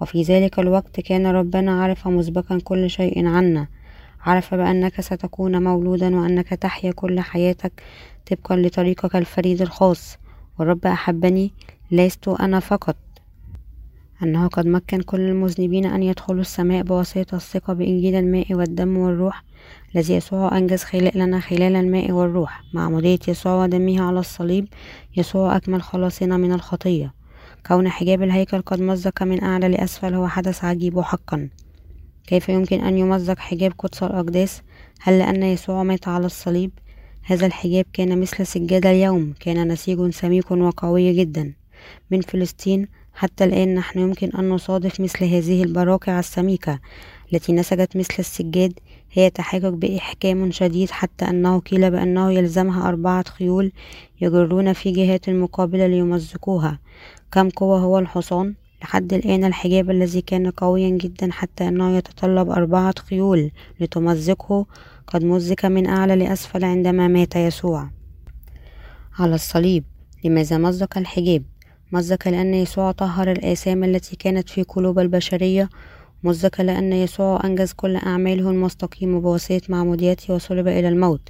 وفي 0.00 0.22
ذلك 0.22 0.58
الوقت 0.58 1.00
كان 1.00 1.26
ربنا 1.26 1.82
عرف 1.82 2.08
مسبقا 2.08 2.58
كل 2.64 2.90
شيء 2.90 3.26
عنا. 3.26 3.66
عرف 4.20 4.54
بأنك 4.54 5.00
ستكون 5.00 5.62
مولودا 5.62 6.16
وأنك 6.16 6.48
تحيا 6.48 6.92
كل 6.92 7.20
حياتك 7.20 7.82
طبقا 8.30 8.56
لطريقك 8.56 9.16
الفريد 9.16 9.62
الخاص. 9.62 10.18
والرب 10.58 10.86
أحبني 10.86 11.52
لست 11.90 12.28
أنا 12.28 12.60
فقط. 12.60 12.96
أنه 14.22 14.46
قد 14.46 14.66
مكن 14.66 15.00
كل 15.00 15.20
المذنبين 15.20 15.86
أن 15.86 16.02
يدخلوا 16.02 16.40
السماء 16.40 16.82
بواسطة 16.82 17.34
الثقة 17.34 17.72
بإنجيل 17.72 18.14
الماء 18.14 18.54
والدم 18.54 18.96
والروح 18.96 19.44
الذي 19.94 20.14
يسوع 20.14 20.58
أنجز 20.58 20.84
لنا 20.94 21.40
خلال 21.40 21.76
الماء 21.76 22.12
والروح. 22.12 22.62
مع 22.74 22.88
مضية 22.88 23.18
يسوع 23.28 23.62
ودمه 23.62 24.02
على 24.02 24.20
الصليب 24.20 24.68
يسوع 25.16 25.56
أكمل 25.56 25.82
خلاصنا 25.82 26.36
من 26.36 26.52
الخطية. 26.52 27.14
كون 27.66 27.88
حجاب 27.88 28.22
الهيكل 28.22 28.62
قد 28.62 28.80
مزق 28.80 29.22
من 29.22 29.42
أعلى 29.42 29.68
لأسفل 29.68 30.14
هو 30.14 30.28
حدث 30.28 30.64
عجيب 30.64 31.00
حقا. 31.00 31.48
كيف 32.26 32.48
يمكن 32.48 32.80
أن 32.80 32.98
يمزق 32.98 33.38
حجاب 33.38 33.72
قدس 33.78 34.02
الأقداس؟ 34.02 34.62
هل 35.00 35.18
لأن 35.18 35.42
يسوع 35.42 35.82
مات 35.82 36.08
على 36.08 36.26
الصليب؟ 36.26 36.70
هذا 37.22 37.46
الحجاب 37.46 37.84
كان 37.92 38.20
مثل 38.20 38.46
سجادة 38.46 38.90
اليوم 38.90 39.34
كان 39.40 39.68
نسيج 39.68 40.10
سميك 40.10 40.50
وقوي 40.50 41.12
جدا. 41.12 41.54
من 42.10 42.20
فلسطين 42.20 42.88
حتى 43.18 43.44
الآن 43.44 43.74
نحن 43.74 43.98
يمكن 43.98 44.30
أن 44.38 44.48
نصادف 44.48 45.00
مثل 45.00 45.24
هذه 45.24 45.62
البراقع 45.62 46.18
السميكة 46.18 46.80
التي 47.32 47.52
نسجت 47.52 47.96
مثل 47.96 48.14
السجاد. 48.18 48.72
هي 49.12 49.30
تحقق 49.30 49.68
بإحكام 49.68 50.50
شديد 50.50 50.90
حتى 50.90 51.24
أنه 51.24 51.58
قيل 51.58 51.90
بأنه 51.90 52.32
يلزمها 52.32 52.88
أربعة 52.88 53.24
خيول 53.28 53.72
يجرون 54.20 54.72
في 54.72 54.90
جهات 54.90 55.28
المقابلة 55.28 55.86
ليمزقوها. 55.86 56.78
كم 57.32 57.48
قوة 57.48 57.78
هو 57.78 57.98
الحصان؟ 57.98 58.54
لحد 58.82 59.12
الآن 59.12 59.44
الحجاب 59.44 59.90
الذي 59.90 60.20
كان 60.20 60.50
قويا 60.50 60.88
جدا 60.88 61.28
حتى 61.32 61.68
أنه 61.68 61.96
يتطلب 61.96 62.50
أربعة 62.50 62.94
خيول 62.98 63.50
لتمزقه 63.80 64.66
قد 65.06 65.24
مزق 65.24 65.66
من 65.66 65.86
أعلى 65.86 66.16
لأسفل 66.16 66.64
عندما 66.64 67.08
مات 67.08 67.36
يسوع. 67.36 67.90
على 69.18 69.34
الصليب 69.34 69.84
لماذا 70.24 70.58
مزق 70.58 70.98
الحجاب؟ 70.98 71.42
مزق 71.92 72.28
لأن 72.28 72.54
يسوع 72.54 72.92
طهر 72.92 73.32
الآثام 73.32 73.84
التي 73.84 74.16
كانت 74.16 74.48
في 74.48 74.62
قلوب 74.62 74.98
البشرية. 74.98 75.68
مزق 76.24 76.60
لأن 76.60 76.92
يسوع 76.92 77.40
أنجز 77.44 77.72
كل 77.72 77.96
أعماله 77.96 78.50
المستقيمة 78.50 79.20
بواسطة 79.20 79.60
معموديته 79.68 80.34
وصلب 80.34 80.68
إلى 80.68 80.88
الموت 80.88 81.20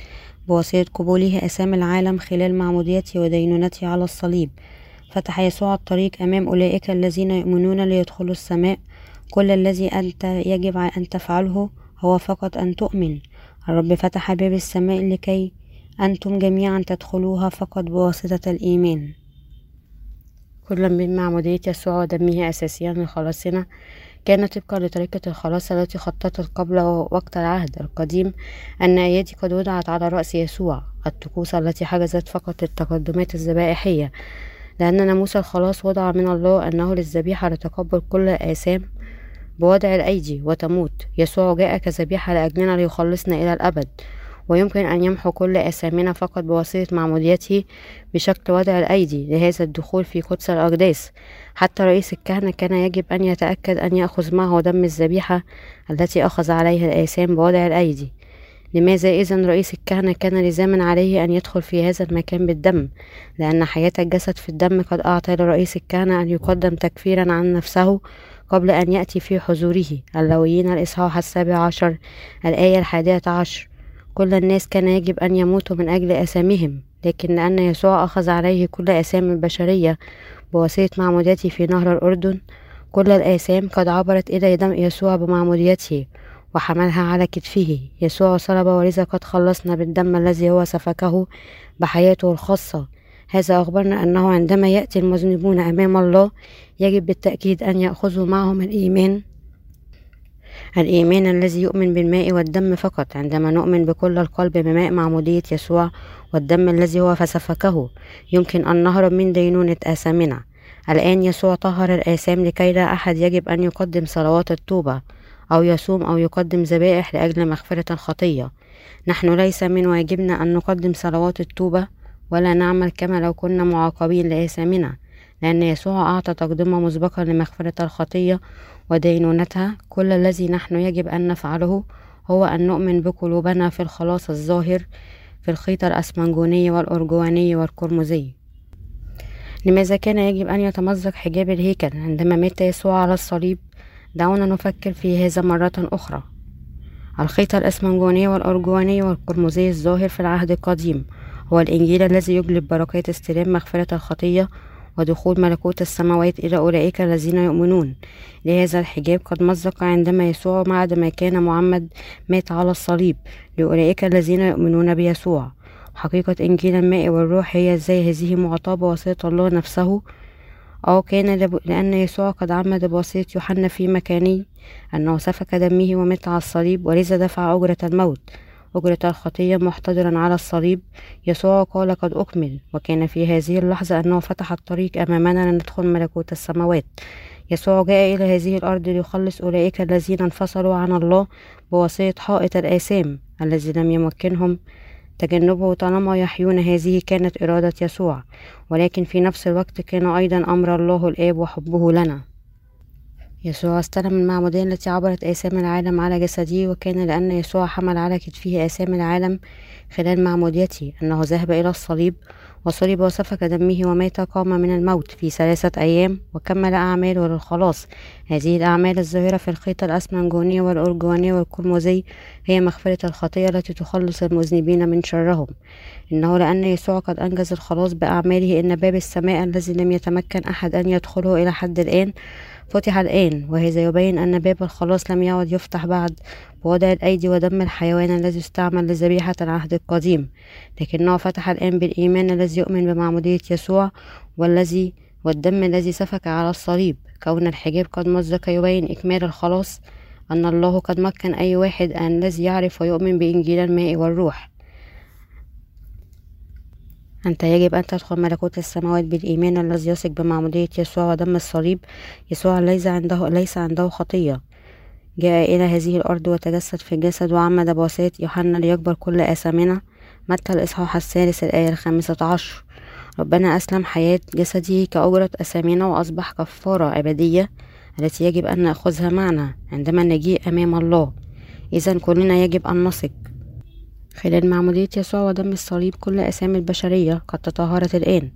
بواسطة 0.49 0.85
قبوله 0.95 1.47
أسام 1.47 1.75
العالم 1.75 2.19
خلال 2.19 2.55
معموديته 2.55 3.21
ودينونته 3.21 3.87
على 3.87 4.05
الصليب. 4.05 4.51
فتح 5.13 5.41
يسوع 5.41 5.75
الطريق 5.75 6.23
أمام 6.23 6.49
أولئك 6.49 6.91
الذين 6.91 7.31
يؤمنون 7.31 7.81
ليدخلوا 7.85 8.33
السماء. 8.33 8.79
كل 9.31 9.51
الذي 9.51 9.89
أنت 9.89 10.25
يجب 10.25 10.77
أن 10.77 11.09
تفعله 11.09 11.71
هو 11.99 12.19
فقط 12.19 12.57
أن 12.57 12.77
تؤمن. 12.77 13.19
الرب 13.69 13.95
فتح 13.95 14.33
باب 14.33 14.53
السماء 14.53 15.09
لكي 15.09 15.53
أنتم 16.01 16.39
جميعا 16.39 16.85
تدخلوها 16.87 17.49
فقط 17.49 17.85
بواسطة 17.85 18.51
الإيمان. 18.51 19.09
كل 20.69 20.89
من 20.89 21.17
معمودية 21.17 21.61
يسوع 21.67 22.01
ودمه 22.01 22.49
أساسيا 22.49 22.93
لخلاصنا 22.93 23.67
كان 24.25 24.47
طبقا 24.47 24.79
لطريقة 24.79 25.21
الخلاص 25.27 25.73
التي 25.73 25.99
خططت 25.99 26.51
قبل 26.55 26.79
وقت 27.11 27.37
العهد 27.37 27.77
القديم 27.81 28.33
أن 28.83 28.99
أيادي 28.99 29.37
قد 29.43 29.53
وضعت 29.53 29.89
على 29.89 30.09
رأس 30.09 30.35
يسوع 30.35 30.83
الطقوس 31.07 31.55
التي 31.55 31.85
حجزت 31.85 32.29
فقط 32.29 32.63
التقدمات 32.63 33.35
الذبائحية. 33.35 34.13
لأن 34.81 35.07
ناموس 35.07 35.37
الخلاص 35.37 35.85
وضع 35.85 36.13
من 36.13 36.29
الله 36.29 36.69
أنه 36.69 36.95
للذبيحة 36.95 37.49
لتقبل 37.49 38.03
كل 38.09 38.29
الآثام 38.29 38.83
بوضع 39.59 39.95
الأيدي 39.95 40.43
وتموت. 40.45 41.07
يسوع 41.19 41.55
جاء 41.55 41.79
كذبيحة 41.79 42.35
لأجلنا 42.35 42.77
ليخلصنا 42.77 43.35
إلى 43.35 43.53
الأبد. 43.53 43.89
ويمكن 44.49 44.87
أن 44.87 45.05
يمحو 45.05 45.33
كل 45.33 45.57
آثامنا 45.57 46.13
فقط 46.13 46.45
بواسطة 46.45 46.97
معموديته 46.97 47.65
بشكل 48.15 48.53
وضع 48.53 48.79
الأيدي 48.79 49.27
لهذا 49.27 49.65
الدخول 49.65 50.05
في 50.05 50.21
قدس 50.21 50.51
الأقداس 50.51 51.13
حتى 51.55 51.83
رئيس 51.83 52.13
الكهنة 52.13 52.51
كان 52.51 52.73
يجب 52.73 53.05
أن 53.13 53.25
يتأكد 53.25 53.79
أن 53.79 53.97
يأخذ 53.97 54.35
معه 54.35 54.61
دم 54.61 54.85
الذبيحة 54.85 55.45
التي 55.91 56.27
أخذ 56.27 56.51
عليها 56.51 56.87
الآثام 56.87 57.35
بوضع 57.37 57.67
الأيدي. 57.67 58.13
لماذا 58.75 59.09
إذا 59.09 59.37
رئيس 59.37 59.75
الكهنة 59.75 60.13
كان 60.13 60.49
لزاما 60.49 60.85
عليه 60.85 61.25
أن 61.25 61.31
يدخل 61.31 61.63
في 61.63 61.89
هذا 61.89 62.05
المكان 62.05 62.47
بالدم؟ 62.47 62.89
لأن 63.39 63.65
حياة 63.65 63.93
الجسد 63.99 64.37
في 64.39 64.49
الدم 64.49 64.83
قد 64.83 65.01
أعطى 65.01 65.37
لرئيس 65.37 65.77
الكهنة 65.77 66.23
أن 66.23 66.29
يقدم 66.29 66.75
تكفيرا 66.75 67.33
عن 67.33 67.53
نفسه 67.53 68.01
قبل 68.49 68.71
أن 68.71 68.93
يأتي 68.93 69.21
في 69.21 69.41
حضوره. 69.41 69.87
اللويين 70.17 70.73
الإصحاح 70.73 71.17
السابع 71.17 71.59
عشر 71.59 71.97
الآية 72.45 72.79
الحادية 72.79 73.23
عشر. 73.27 73.69
كل 74.19 74.35
الناس 74.35 74.69
كان 74.69 74.89
يجب 74.89 75.19
أن 75.19 75.37
يموتوا 75.37 75.77
من 75.77 75.89
أجل 75.89 76.13
أسامهم 76.13 76.81
لكن 77.05 77.35
لأن 77.35 77.59
يسوع 77.59 78.05
أخذ 78.05 78.31
عليه 78.31 78.67
كل 78.67 78.91
أسام 78.91 79.31
البشرية 79.31 79.99
بواسطة 80.53 80.89
معموديته 80.99 81.49
في 81.49 81.67
نهر 81.67 81.93
الأردن 81.93 82.41
كل 82.93 83.11
الآثام 83.11 83.69
قد 83.69 83.89
عبرت 83.89 84.31
إلى 84.31 84.57
دم 84.57 84.73
يسوع 84.73 85.17
بمعموديته 85.17 86.07
وحملها 86.55 87.03
على 87.03 87.27
كتفه. 87.27 87.79
يسوع 88.01 88.37
صلب 88.37 88.67
ولذا 88.67 89.05
قد 89.05 89.25
خلصنا 89.25 89.75
بالدم 89.75 90.17
الذي 90.17 90.51
هو 90.51 90.65
سفكه 90.65 91.27
بحياته 91.81 92.33
الخاصة. 92.33 92.89
هذا 93.31 93.63
أخبرنا 93.63 94.03
أنه 94.03 94.29
عندما 94.29 94.69
يأتي 94.69 94.99
المذنبون 94.99 95.61
أمام 95.61 95.97
الله 95.97 96.31
يجب 96.81 97.07
بالتأكيد 97.07 97.63
أن 97.63 97.81
يأخذوا 97.81 98.27
معهم 98.27 98.61
الإيمان 98.61 99.23
الإيمان 100.79 101.27
الذي 101.27 101.63
يؤمن 101.63 101.95
بالماء 101.95 102.33
والدم 102.33 102.77
فقط 102.77 103.17
عندما 103.17 103.51
نؤمن 103.51 103.85
بكل 103.85 104.19
القلب 104.19 104.53
بماء 104.53 104.91
معمودية 104.91 105.43
يسوع 105.53 105.91
والدم 106.35 106.69
الذي 106.69 107.01
هو 107.01 107.15
فسفكه 107.15 107.91
يمكن 108.33 108.67
أن 108.67 108.83
نهرب 108.83 109.13
من 109.13 109.33
دينونة 109.33 109.77
آثامنا. 109.85 110.41
الآن 110.91 111.23
يسوع 111.23 111.55
طهر 111.55 111.95
الآثام 111.95 112.45
لكي 112.45 112.73
لا 112.73 112.93
أحد 112.93 113.17
يجب 113.17 113.49
أن 113.49 113.63
يقدم 113.63 114.07
صلوات 114.07 114.51
التوبة 114.51 115.01
أو 115.53 115.63
يصوم 115.63 116.03
أو 116.03 116.17
يقدم 116.17 116.63
ذبائح 116.63 117.15
لأجل 117.15 117.49
مغفرة 117.49 117.85
الخطية 117.91 118.51
نحن 119.07 119.35
ليس 119.37 119.63
من 119.63 119.87
واجبنا 119.87 120.43
أن 120.43 120.55
نقدم 120.55 120.93
صلوات 120.93 121.41
التوبة 121.41 121.87
ولا 122.31 122.55
نعمل 122.55 122.91
كما 122.91 123.21
لو 123.21 123.35
كنا 123.35 123.65
معاقبين 123.65 124.29
لآثامنا 124.29 124.97
لأن 125.43 125.63
يسوع 125.63 126.11
أعطى 126.11 126.35
تقدمة 126.35 126.81
مسبقة 126.81 127.23
لمغفرة 127.23 127.73
الخطية 127.81 128.41
ودينونتها 128.91 129.77
كل 129.89 130.13
الذي 130.13 130.49
نحن 130.49 130.77
يجب 130.77 131.09
أن 131.09 131.29
نفعله 131.29 131.85
هو 132.31 132.45
أن 132.45 132.67
نؤمن 132.67 133.01
بقلوبنا 133.01 133.71
في 133.71 133.81
الخلاص 133.81 134.31
الظاهر 134.31 134.83
في 135.43 135.51
الخيط 135.51 135.85
الأسمنجوني 135.85 136.71
والأرجواني 136.71 137.57
والقرمزي 137.57 138.33
لماذا 139.67 139.97
كان 139.97 140.19
يجب 140.19 140.49
أن 140.49 140.61
يتمزق 140.61 141.15
حجاب 141.15 141.51
الهيكل 141.51 141.91
عندما 141.95 142.37
مات 142.37 142.61
يسوع 142.61 143.01
على 143.01 143.15
الصليب؟ 143.15 143.59
دعونا 144.15 144.47
نفكر 144.47 144.93
في 144.93 145.27
هذا 145.27 145.43
مرة 145.43 145.73
أخرى. 145.79 146.23
الخيط 147.21 147.55
الأسمنجوني 147.55 148.29
والأرجواني 148.29 149.03
والقرمزي 149.03 149.69
الظاهر 149.69 150.09
في 150.09 150.21
العهد 150.21 150.51
القديم 150.51 151.05
هو 151.53 151.61
الإنجيل 151.61 152.03
الذي 152.03 152.37
يجلب 152.37 152.69
بركات 152.69 153.09
استلام 153.09 153.49
مغفرة 153.53 153.95
الخطية 153.95 154.49
ودخول 154.99 155.41
ملكوت 155.41 155.83
السماوات 155.83 156.39
إلى 156.39 156.57
أولئك 156.57 157.01
الذين 157.01 157.37
يؤمنون. 157.37 157.95
لهذا 158.45 158.81
الحجاب 158.81 159.21
قد 159.25 159.43
مزق 159.43 159.85
عندما 159.85 160.29
يسوع 160.29 160.63
بعدما 160.63 161.09
كان 161.09 161.43
معمد 161.43 161.89
مات 162.29 162.53
على 162.53 162.71
الصليب. 162.71 163.17
لأولئك 163.59 164.05
الذين 164.05 164.41
يؤمنون 164.41 164.95
بيسوع. 164.95 165.53
حقيقة 165.95 166.37
إنجيل 166.41 166.75
الماء 166.75 167.09
والروح 167.09 167.57
هي 167.57 167.75
إزاي 167.75 168.11
هذه 168.11 168.37
معطاة 168.37 168.75
بواسطة 168.75 169.29
الله 169.29 169.49
نفسه. 169.49 170.03
أو 170.89 171.03
كان 171.03 171.51
لأن 171.65 171.95
يسوع 171.95 172.31
قد 172.31 172.51
عمد 172.51 172.85
بواسطة 172.85 173.27
يوحنا 173.35 173.69
في 173.69 173.89
مكانه. 173.89 174.45
أنه 174.95 175.19
سفك 175.19 175.55
دمه 175.55 175.97
ومات 175.97 176.29
على 176.29 176.39
الصليب 176.39 176.87
ولذا 176.87 177.17
دفع 177.17 177.55
أجرة 177.57 177.77
الموت. 177.83 178.21
أجرة 178.77 178.99
الخطية 179.05 179.57
محتضرا 179.57 180.19
على 180.19 180.35
الصليب 180.35 180.81
يسوع 181.27 181.63
قال 181.63 181.91
قد 181.95 182.15
أكمل. 182.15 182.61
وكان 182.75 183.07
في 183.07 183.27
هذه 183.27 183.59
اللحظة 183.59 184.01
أنه 184.01 184.21
فتح 184.21 184.53
الطريق 184.53 184.99
أمامنا 184.99 185.51
لندخل 185.53 185.87
ملكوت 185.87 186.33
السماوات. 186.33 186.85
يسوع 187.51 187.83
جاء 187.83 188.15
إلى 188.15 188.37
هذه 188.37 188.57
الأرض 188.57 188.89
ليخلص 188.89 189.41
أولئك 189.41 189.81
الذين 189.81 190.21
انفصلوا 190.21 190.75
عن 190.75 190.93
الله 190.93 191.27
بواسطة 191.73 192.15
حائط 192.19 192.57
الآثام 192.57 193.19
الذي 193.43 193.73
لم 193.73 193.91
يمكنهم 193.91 194.59
تجنبه 195.19 195.75
طالما 195.75 196.17
يحيون. 196.17 196.59
هذه 196.59 197.03
كانت 197.07 197.43
إرادة 197.43 197.73
يسوع 197.83 198.23
ولكن 198.71 199.05
في 199.05 199.21
نفس 199.21 199.47
الوقت 199.47 199.81
كان 199.81 200.07
أيضا 200.07 200.37
أمر 200.37 200.75
الله 200.75 201.09
الآب 201.09 201.37
وحبه 201.37 201.93
لنا. 201.93 202.21
يسوع 203.49 203.79
استلم 203.79 204.21
المعمودية 204.21 204.63
التي 204.63 204.91
عبرت 204.91 205.25
آثام 205.25 205.59
العالم 205.59 206.01
على 206.01 206.21
جسده 206.21 206.71
وكان 206.71 207.07
لأن 207.07 207.33
يسوع 207.33 207.67
حمل 207.67 207.97
على 207.97 208.19
كتفه 208.19 208.67
آثام 208.67 208.95
العالم 208.95 209.41
خلال 209.97 210.25
معموديته 210.25 210.93
أنه 211.03 211.21
ذهب 211.25 211.51
إلى 211.51 211.71
الصليب 211.71 212.15
وصلب 212.65 213.01
وسفك 213.01 213.45
دمه 213.45 213.91
ومات 213.91 214.21
قام 214.21 214.49
من 214.49 214.77
الموت 214.77 215.11
في 215.11 215.31
ثلاثة 215.31 215.81
أيام 215.81 216.21
وكمل 216.35 216.75
أعماله 216.75 217.29
للخلاص. 217.29 217.87
هذه 218.27 218.57
الأعمال 218.57 218.99
الظاهرة 218.99 219.37
في 219.37 219.49
الخيط 219.49 219.85
الأسمنجوني 219.85 220.61
والأرجواني 220.61 221.33
والقرمزي 221.33 222.05
هي 222.47 222.61
مغفرة 222.61 223.07
الخطية 223.07 223.49
التي 223.49 223.75
تخلص 223.75 224.23
المذنبين 224.23 224.89
من 224.89 225.03
شرهم. 225.03 225.47
إنه 226.13 226.39
لأن 226.39 226.65
يسوع 226.65 226.99
قد 226.99 227.21
أنجز 227.21 227.53
الخلاص 227.53 227.93
بأعماله 227.93 228.61
إن 228.61 228.77
باب 228.77 228.95
السماء 228.95 229.45
الذي 229.45 229.73
لم 229.73 229.93
يتمكن 229.93 230.41
أحد 230.45 230.75
أن 230.75 230.89
يدخله 230.89 231.43
إلى 231.43 231.53
حد 231.53 231.79
الآن 231.79 232.13
فتح 232.69 232.99
الآن 232.99 233.47
وهذا 233.49 233.83
يبين 233.85 234.19
أن 234.19 234.39
باب 234.39 234.63
الخلاص 234.63 235.11
لم 235.11 235.23
يعد 235.23 235.53
يفتح 235.53 235.87
بعد 235.87 236.21
بوضع 236.65 236.93
الأيدي 236.93 237.29
ودم 237.29 237.63
الحيوان 237.63 238.17
الذي 238.17 238.39
استعمل 238.39 238.87
لذبيحة 238.87 239.35
العهد 239.41 239.75
القديم. 239.75 240.31
لكنه 240.81 241.17
فتح 241.17 241.49
الآن 241.49 241.79
بالإيمان 241.79 242.31
الذي 242.31 242.61
يؤمن 242.61 242.95
بمعمودية 242.95 243.41
يسوع 243.51 243.91
والذي 244.37 244.95
والدم 245.25 245.63
الذي 245.63 245.93
سفك 245.93 246.27
على 246.27 246.51
الصليب. 246.51 246.97
كون 247.23 247.47
الحجاب 247.47 247.87
قد 247.93 248.09
مزق 248.09 248.49
يبين 248.49 248.91
إكمال 248.91 249.25
الخلاص 249.25 249.81
أن 250.31 250.47
الله 250.47 250.79
قد 250.79 251.01
مكن 251.01 251.35
أي 251.35 251.57
واحد 251.57 251.93
الذي 251.93 252.43
يعرف 252.45 252.83
ويؤمن 252.83 253.19
بإنجيل 253.19 253.59
الماء 253.59 253.97
والروح. 253.97 254.48
أنت 257.27 257.45
يجب 257.45 257.75
أن 257.75 257.87
تدخل 257.87 258.21
ملكوت 258.21 258.59
السماوات 258.59 259.05
بالإيمان 259.05 259.57
الذي 259.59 259.91
يثق 259.91 260.11
بمعمودية 260.11 260.69
يسوع 260.79 261.11
ودم 261.11 261.37
الصليب. 261.37 261.79
يسوع 262.31 262.59
ليس 262.59 262.87
عنده 262.87 263.29
ليس 263.29 263.59
عنده 263.59 263.89
خطية. 263.89 264.41
جاء 265.19 265.57
إلى 265.57 265.65
هذه 265.65 265.97
الأرض 265.97 266.29
وتجسد 266.29 266.81
في 266.81 266.95
الجسد 266.95 267.33
وعمد 267.33 267.71
بواسطة 267.71 268.11
يوحنا 268.21 268.59
ليكبر 268.59 268.95
كل 268.95 269.21
آثامنا. 269.21 269.81
متى 270.29 270.53
الإصحاح 270.53 270.97
الثالث 270.97 271.45
الآية 271.45 271.69
الخامسة 271.69 272.17
عشر؟ 272.21 272.65
ربنا 273.19 273.57
أسلم 273.57 273.85
حياة 273.85 274.21
جسده 274.35 274.85
كأجرة 274.91 275.31
أثامنا 275.41 275.87
وأصبح 275.87 276.33
كفارة 276.33 276.99
أبدية 276.99 277.51
التي 278.01 278.25
يجب 278.25 278.47
أن 278.47 278.63
نأخذها 278.63 279.09
معنا 279.09 279.55
عندما 279.73 280.03
نجيء 280.03 280.49
أمام 280.49 280.75
الله. 280.75 281.13
إذا 281.73 281.99
كلنا 281.99 282.35
يجب 282.35 282.67
أن 282.67 282.85
نثق. 282.85 283.11
خلال 284.19 284.51
معمودية 284.51 284.89
يسوع 284.97 285.21
ودم 285.21 285.53
الصليب 285.53 285.95
كل 285.95 286.21
آثام 286.21 286.55
البشرية 286.55 287.23
قد 287.29 287.39
تطهرت 287.39 287.95
الآن. 287.95 288.31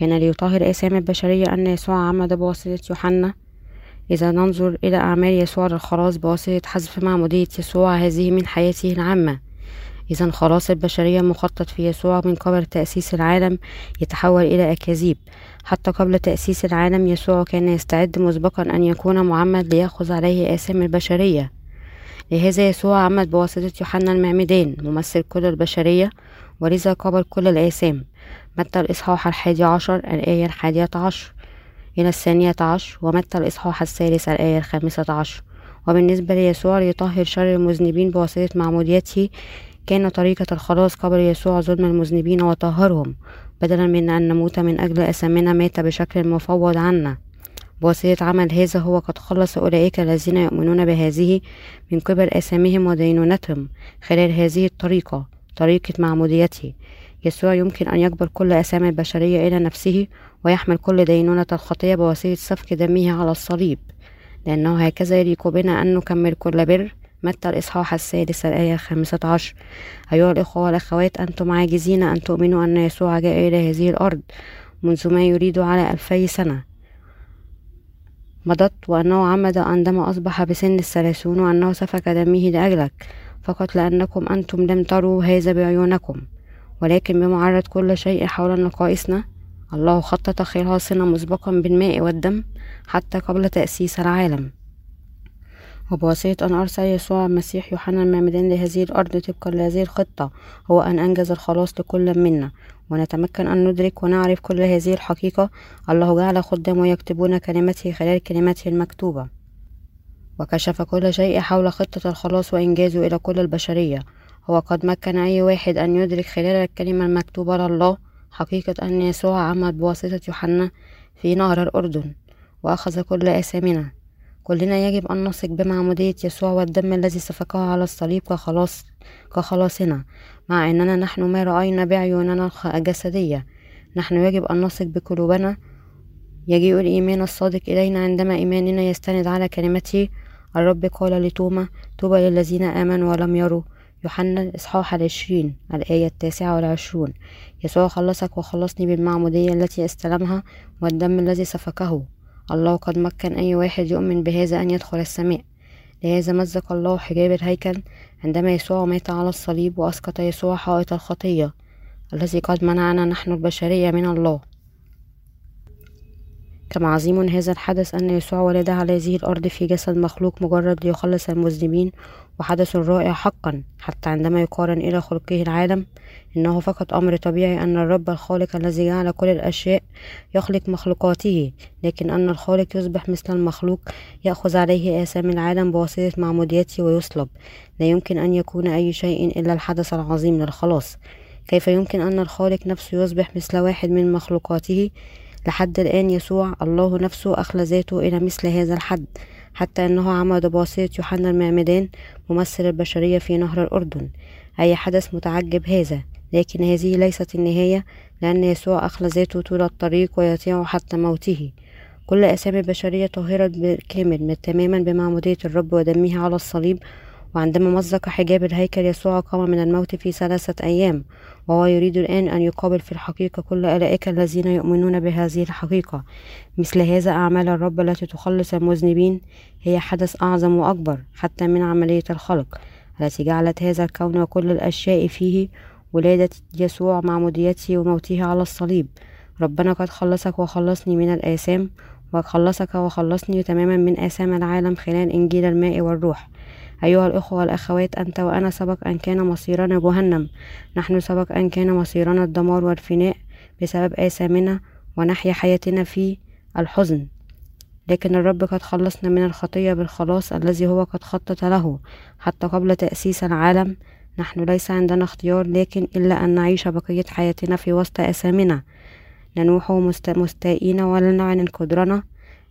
كان 0.00 0.18
ليطهر 0.18 0.70
آثام 0.70 0.94
البشرية 0.94 1.54
أن 1.54 1.66
يسوع 1.66 1.96
عمد 1.96 2.32
بواسطة 2.32 2.78
يوحنا. 2.90 3.34
إذا 4.10 4.30
ننظر 4.30 4.76
إلى 4.84 4.96
أعمال 4.96 5.32
يسوع 5.32 5.66
للخلاص 5.66 6.16
بواسطة 6.16 6.60
حذف 6.64 7.04
معمودية 7.04 7.46
يسوع 7.58 7.96
هذه 7.96 8.30
من 8.30 8.46
حياته 8.46 8.92
العامة. 8.92 9.40
إذا 10.10 10.30
خلاص 10.30 10.70
البشرية 10.70 11.20
مخطط 11.20 11.70
في 11.70 11.86
يسوع 11.86 12.20
من 12.24 12.34
قبل 12.34 12.64
تأسيس 12.64 13.14
العالم 13.14 13.58
يتحول 14.00 14.42
إلى 14.42 14.72
أكاذيب. 14.72 15.16
حتى 15.64 15.90
قبل 15.90 16.18
تأسيس 16.18 16.64
العالم 16.64 17.06
يسوع 17.06 17.44
كان 17.44 17.68
يستعد 17.68 18.18
مسبقا 18.18 18.62
أن 18.62 18.84
يكون 18.84 19.26
معمد 19.26 19.74
ليأخذ 19.74 20.12
عليه 20.12 20.54
آثام 20.54 20.82
البشرية. 20.82 21.57
لهذا 22.30 22.68
يسوع 22.68 22.98
عمد 22.98 23.30
بواسطة 23.30 23.72
يوحنا 23.80 24.12
المعمدان 24.12 24.76
ممثل 24.82 25.22
كل 25.22 25.44
البشرية 25.44 26.10
ولذا 26.60 26.92
قبل 26.92 27.24
كل 27.30 27.48
الآثام. 27.48 28.04
متى 28.58 28.80
الإصحاح 28.80 29.26
الحادي 29.26 29.64
عشر 29.64 29.96
الآية 29.96 30.46
الحادية 30.46 30.88
عشر؟ 30.94 31.32
إلى 31.98 32.08
الثانية 32.08 32.54
عشر 32.60 32.98
ومتى 33.02 33.38
الإصحاح 33.38 33.82
الثالث 33.82 34.28
الآية 34.28 34.58
الخامسة 34.58 35.04
عشر؟ 35.08 35.42
وبالنسبة 35.88 36.34
ليسوع 36.34 36.78
ليطهر 36.78 37.24
شر 37.24 37.54
المذنبين 37.54 38.10
بواسطة 38.10 38.48
معموديته 38.54 39.28
كان 39.86 40.08
طريقة 40.08 40.46
الخلاص 40.52 40.94
قبل 40.94 41.18
يسوع 41.18 41.60
ظلم 41.60 41.84
المذنبين 41.84 42.42
وطهرهم 42.42 43.14
بدلا 43.62 43.86
من 43.86 44.10
أن 44.10 44.28
نموت 44.28 44.58
من 44.58 44.80
أجل 44.80 45.00
أثامنا 45.00 45.52
مات 45.52 45.80
بشكل 45.80 46.28
مفوض 46.28 46.76
عنا. 46.76 47.27
بواسطة 47.80 48.24
عمل 48.24 48.52
هذا 48.52 48.80
هو 48.80 48.98
قد 48.98 49.18
خلص 49.18 49.58
أولئك 49.58 50.00
الذين 50.00 50.36
يؤمنون 50.36 50.84
بهذه 50.84 51.40
من 51.92 52.00
قبل 52.00 52.28
آثامهم 52.28 52.86
ودينونتهم 52.86 53.68
خلال 54.02 54.32
هذه 54.32 54.66
الطريقة 54.66 55.26
طريقة 55.56 55.94
معموديته. 55.98 56.72
يسوع 57.24 57.54
يمكن 57.54 57.88
أن 57.88 57.98
يقبل 57.98 58.26
كل 58.26 58.52
آثام 58.52 58.84
البشرية 58.84 59.48
إلى 59.48 59.58
نفسه 59.58 60.06
ويحمل 60.44 60.76
كل 60.76 61.04
دينونة 61.04 61.46
الخطية 61.52 61.94
بواسطة 61.94 62.34
سفك 62.34 62.74
دمه 62.74 63.20
على 63.20 63.30
الصليب. 63.30 63.78
لأنه 64.46 64.86
هكذا 64.86 65.20
يليق 65.20 65.48
بنا 65.48 65.82
أن 65.82 65.94
نكمل 65.94 66.34
كل 66.34 66.66
بر. 66.66 66.94
متى 67.22 67.48
الإصحاح 67.48 67.94
السادس 67.94 68.46
الآية 68.46 68.74
الخامسة 68.74 69.18
عشر؟ 69.24 69.54
أيها 70.12 70.32
الإخوة 70.32 70.62
والأخوات 70.62 71.20
أنتم 71.20 71.50
عاجزين 71.50 72.02
أن 72.02 72.20
تؤمنوا 72.20 72.64
أن 72.64 72.76
يسوع 72.76 73.18
جاء 73.18 73.48
إلى 73.48 73.70
هذه 73.70 73.90
الأرض 73.90 74.20
منذ 74.82 75.14
ما 75.14 75.24
يريد 75.24 75.58
على 75.58 75.90
ألفي 75.90 76.26
سنة. 76.26 76.64
مضت 78.48 78.88
وأنه 78.88 79.26
عمد 79.26 79.58
عندما 79.58 80.10
أصبح 80.10 80.44
بسن 80.44 80.78
الثلاثون 80.78 81.40
وأنه 81.40 81.72
سفك 81.72 82.08
دمه 82.08 82.50
لأجلك 82.50 82.92
فقط 83.42 83.76
لأنكم 83.76 84.26
أنتم 84.28 84.62
لم 84.62 84.82
تروا 84.82 85.24
هذا 85.24 85.52
بعيونكم. 85.52 86.20
ولكن 86.82 87.20
بمعرض 87.20 87.62
كل 87.62 87.96
شيء 87.96 88.26
حول 88.26 88.60
نقائصنا 88.60 89.24
الله 89.72 90.00
خطط 90.00 90.42
خلاصنا 90.42 91.04
مسبقا 91.04 91.52
بالماء 91.52 92.00
والدم 92.00 92.44
حتى 92.86 93.18
قبل 93.18 93.48
تأسيس 93.48 94.00
العالم. 94.00 94.50
وبواسطة 95.90 96.46
أن 96.46 96.54
أرسل 96.54 96.82
يسوع 96.82 97.26
المسيح 97.26 97.72
يوحنا 97.72 98.02
المعمدان 98.02 98.48
لهذه 98.48 98.82
الأرض 98.82 99.16
طبقا 99.18 99.50
لهذه 99.50 99.82
الخطة 99.82 100.30
هو 100.70 100.82
أن 100.82 100.98
أنجز 100.98 101.30
الخلاص 101.30 101.80
لكل 101.80 102.18
منا. 102.18 102.50
ونتمكن 102.90 103.46
أن 103.46 103.68
ندرك 103.68 104.02
ونعرف 104.02 104.40
كل 104.40 104.60
هذه 104.60 104.94
الحقيقة. 104.94 105.50
الله 105.90 106.16
جعل 106.16 106.44
خدام 106.44 106.84
يكتبون 106.84 107.38
كلمته 107.38 107.92
خلال 107.92 108.22
كلمته 108.22 108.68
المكتوبة. 108.68 109.28
وكشف 110.40 110.82
كل 110.82 111.14
شيء 111.14 111.40
حول 111.40 111.72
خطة 111.72 112.08
الخلاص 112.08 112.54
وإنجازه 112.54 113.06
إلى 113.06 113.18
كل 113.18 113.40
البشرية. 113.40 114.04
هو 114.50 114.58
قد 114.58 114.86
مكن 114.86 115.18
أي 115.18 115.42
واحد 115.42 115.78
أن 115.78 115.96
يدرك 115.96 116.26
خلال 116.26 116.56
الكلمة 116.56 117.06
المكتوبة 117.06 117.56
لله 117.56 117.96
حقيقة 118.30 118.74
أن 118.82 119.02
يسوع 119.02 119.40
عمل 119.40 119.72
بواسطة 119.72 120.20
يوحنا 120.28 120.70
في 121.22 121.34
نهر 121.34 121.62
الأردن 121.62 122.14
وأخذ 122.62 123.00
كل 123.00 123.28
آثامنا 123.28 123.92
كلنا 124.42 124.76
يجب 124.76 125.06
أن 125.06 125.24
نثق 125.24 125.48
بمعمودية 125.48 126.14
يسوع 126.24 126.50
والدم 126.50 126.92
الذي 126.92 127.18
سفكه 127.18 127.58
على 127.58 127.84
الصليب 127.84 128.22
كخلاص. 128.22 128.84
كخلاصنا 129.34 130.04
مع 130.48 130.70
أننا 130.70 130.96
نحن 130.96 131.22
ما 131.22 131.44
رأينا 131.44 131.84
بعيوننا 131.84 132.50
الجسدية. 132.64 133.46
نحن 133.96 134.16
يجب 134.16 134.44
أن 134.44 134.60
نثق 134.60 134.86
بقلوبنا. 134.86 135.56
يجيء 136.48 136.80
الإيمان 136.80 137.22
الصادق 137.22 137.60
إلينا 137.68 138.04
عندما 138.04 138.34
إيماننا 138.34 138.82
يستند 138.82 139.26
على 139.26 139.48
كلمته. 139.48 140.08
الرب 140.56 140.84
قال 140.86 141.22
لتوما 141.22 141.68
طوبى 141.98 142.16
للذين 142.16 142.62
آمنوا 142.62 143.10
ولم 143.10 143.36
يروا. 143.36 143.62
يوحنا 144.04 144.42
الإصحاح 144.42 144.94
العشرين 144.94 145.56
الآية 145.74 146.06
التاسعة 146.06 146.56
والعشرون. 146.56 147.12
يسوع 147.64 147.88
خلصك 147.88 148.38
وخلصني 148.38 148.86
بالمعمودية 148.86 149.52
التي 149.52 149.84
استلمها 149.84 150.42
والدم 150.82 151.18
الذي 151.18 151.44
سفكه. 151.44 152.04
الله 152.50 152.76
قد 152.76 152.98
مكن 152.98 153.32
أي 153.32 153.54
واحد 153.54 153.90
يؤمن 153.90 154.22
بهذا 154.22 154.62
أن 154.62 154.70
يدخل 154.70 154.98
السماء. 154.98 155.40
لهذا 156.04 156.32
مزق 156.32 156.72
الله 156.72 156.98
حجاب 156.98 157.30
الهيكل 157.30 157.82
عندما 158.24 158.54
يسوع 158.54 158.84
مات 158.84 159.10
على 159.10 159.28
الصليب 159.28 159.78
وأسقط 159.78 160.20
يسوع 160.20 160.56
حائط 160.56 160.92
الخطية 160.92 161.54
الذي 162.12 162.38
قد 162.38 162.64
منعنا 162.64 163.04
نحن 163.04 163.32
البشرية 163.32 163.90
من 163.90 164.06
الله. 164.06 164.40
كما 166.70 166.88
عظيم 166.88 167.28
هذا 167.28 167.52
الحدث 167.52 167.94
أن 167.94 168.10
يسوع 168.10 168.40
ولد 168.40 168.70
على 168.70 168.96
هذه 168.96 169.16
الأرض 169.16 169.46
في 169.46 169.66
جسد 169.66 169.96
مخلوق 169.96 170.42
مجرد 170.42 170.84
ليخلص 170.84 171.28
المذنبين 171.28 171.92
وحدث 172.38 172.76
رائع 172.76 173.12
حقا 173.12 173.62
حتى 173.80 174.08
عندما 174.10 174.40
يقارن 174.40 174.78
إلى 174.78 175.00
خلقه 175.00 175.42
العالم 175.42 175.86
إنه 176.36 176.60
فقط 176.60 176.94
أمر 176.94 177.16
طبيعي 177.16 177.62
أن 177.62 177.76
الرب 177.76 178.10
الخالق 178.10 178.56
الذي 178.56 178.86
جعل 178.86 179.10
كل 179.10 179.26
الأشياء 179.28 179.82
يخلق 180.34 180.68
مخلوقاته 180.68 181.52
لكن 181.84 182.10
أن 182.10 182.28
الخالق 182.28 182.76
يصبح 182.76 183.08
مثل 183.08 183.32
المخلوق 183.36 183.80
يأخذ 184.24 184.56
عليه 184.56 185.02
آثام 185.02 185.30
العالم 185.30 185.72
بواسطة 185.72 186.12
معموديته 186.16 186.82
ويصلب. 186.82 187.28
لا 187.80 187.86
يمكن 187.86 188.18
أن 188.18 188.34
يكون 188.34 188.66
أي 188.66 188.92
شيء 188.92 189.40
إلا 189.40 189.52
الحدث 189.52 189.94
العظيم 189.94 190.42
للخلاص. 190.42 190.96
كيف 191.48 191.68
يمكن 191.68 192.00
أن 192.00 192.18
الخالق 192.18 192.66
نفسه 192.66 193.02
يصبح 193.02 193.36
مثل 193.36 193.58
واحد 193.58 193.90
من 193.90 194.12
مخلوقاته؟ 194.12 194.90
لحد 195.46 195.80
الآن 195.80 196.10
يسوع 196.10 196.54
الله 196.62 196.98
نفسه 196.98 197.40
أخلى 197.40 197.62
ذاته 197.62 197.98
إلى 197.98 198.20
مثل 198.20 198.48
هذا 198.48 198.74
الحد. 198.74 199.04
حتى 199.54 199.86
أنه 199.86 200.10
عمد 200.10 200.46
بواسطة 200.46 200.88
يوحنا 200.98 201.30
المعمدان 201.30 201.88
ممثل 202.30 202.66
البشرية 202.66 203.18
في 203.18 203.36
نهر 203.36 203.62
الأردن. 203.62 204.08
أي 204.60 204.76
حدث 204.76 205.14
متعجب 205.14 205.68
هذا؟ 205.68 206.02
لكن 206.32 206.64
هذه 206.64 206.96
ليست 206.96 207.34
النهاية 207.34 207.84
لأن 208.22 208.44
يسوع 208.44 208.86
أخلى 208.86 209.08
ذاته 209.08 209.40
طول 209.40 209.62
الطريق 209.62 210.10
ويطيع 210.16 210.64
حتى 210.64 210.96
موته. 210.96 211.50
كل 212.06 212.24
أسامي 212.24 212.60
البشرية 212.60 213.06
طهرت 213.06 213.50
بالكامل 213.50 214.36
تماما 214.36 214.78
بمعمودية 214.78 215.36
الرب 215.44 215.72
ودمه 215.72 216.18
على 216.18 216.36
الصليب 216.36 216.78
وعندما 217.34 217.70
مزق 217.70 218.08
حجاب 218.08 218.44
الهيكل 218.44 218.80
يسوع 218.80 219.20
قام 219.20 219.50
من 219.50 219.62
الموت 219.62 219.94
في 219.94 220.12
ثلاثة 220.12 220.64
أيام 220.64 221.04
وهو 221.48 221.66
يريد 221.66 221.96
الآن 221.96 222.28
أن 222.28 222.42
يقابل 222.42 222.80
في 222.80 222.92
الحقيقة 222.92 223.42
كل 223.42 223.64
أولئك 223.64 224.08
الذين 224.08 224.46
يؤمنون 224.46 225.00
بهذه 225.00 225.42
الحقيقة. 225.42 226.04
مثل 226.58 226.80
هذا 226.80 227.10
أعمال 227.10 227.48
الرب 227.48 227.80
التي 227.80 228.06
تخلص 228.06 228.54
المذنبين 228.54 229.20
هي 229.62 229.78
حدث 229.78 230.22
أعظم 230.22 230.56
وأكبر 230.56 230.98
حتى 231.14 231.46
من 231.46 231.62
عملية 231.62 232.04
الخلق 232.10 232.60
التي 233.00 233.24
جعلت 233.24 233.62
هذا 233.62 233.84
الكون 233.84 234.16
وكل 234.22 234.50
الأشياء 234.50 235.06
فيه 235.06 235.48
ولادة 235.92 236.30
يسوع 236.58 237.00
معموديته 237.04 237.78
وموته 237.78 238.24
على 238.24 238.42
الصليب. 238.42 238.86
ربنا 239.40 239.72
قد 239.72 239.88
خلصك 239.88 240.38
وخلصني 240.38 240.96
من 240.96 241.14
الآثام 241.14 241.70
وخلصك 242.12 242.74
وخلصني 242.74 243.42
تماما 243.42 243.76
من 243.76 244.00
آثام 244.00 244.34
العالم 244.34 244.74
خلال 244.74 245.12
إنجيل 245.12 245.44
الماء 245.44 245.80
والروح. 245.80 246.28
أيها 246.84 247.06
الأخوة 247.06 247.38
والأخوات 247.38 247.94
أنت 247.94 248.20
وأنا 248.20 248.50
سبق 248.50 248.86
أن 248.86 248.98
كان 248.98 249.24
مصيرنا 249.26 249.78
جهنم. 249.78 250.28
نحن 250.76 251.00
سبق 251.00 251.32
أن 251.32 251.48
كان 251.48 251.72
مصيرنا 251.72 252.24
الدمار 252.24 252.64
والفناء 252.64 253.16
بسبب 253.62 253.94
آثامنا 253.94 254.60
ونحيا 254.96 255.32
حياتنا 255.32 255.84
في 255.84 256.18
الحزن. 256.58 257.06
لكن 257.88 258.14
الرب 258.14 258.44
قد 258.44 258.62
خلصنا 258.62 259.10
من 259.10 259.24
الخطية 259.24 259.72
بالخلاص 259.72 260.32
الذي 260.32 260.66
هو 260.66 260.84
قد 260.84 261.04
خطط 261.04 261.44
له. 261.44 261.78
حتى 262.18 262.46
قبل 262.46 262.76
تأسيس 262.76 263.24
العالم 263.24 263.76
نحن 264.18 264.40
ليس 264.40 264.70
عندنا 264.70 265.04
اختيار 265.04 265.46
لكن 265.46 265.88
إلا 265.96 266.24
أن 266.24 266.30
نعيش 266.34 266.68
بقية 266.68 267.04
حياتنا 267.08 267.56
في 267.56 267.72
وسط 267.72 268.00
أثامنا. 268.00 268.62
ننوح 269.36 269.72
مستائين 270.08 270.80
ولا 270.80 271.46
قدرنا. 271.52 272.02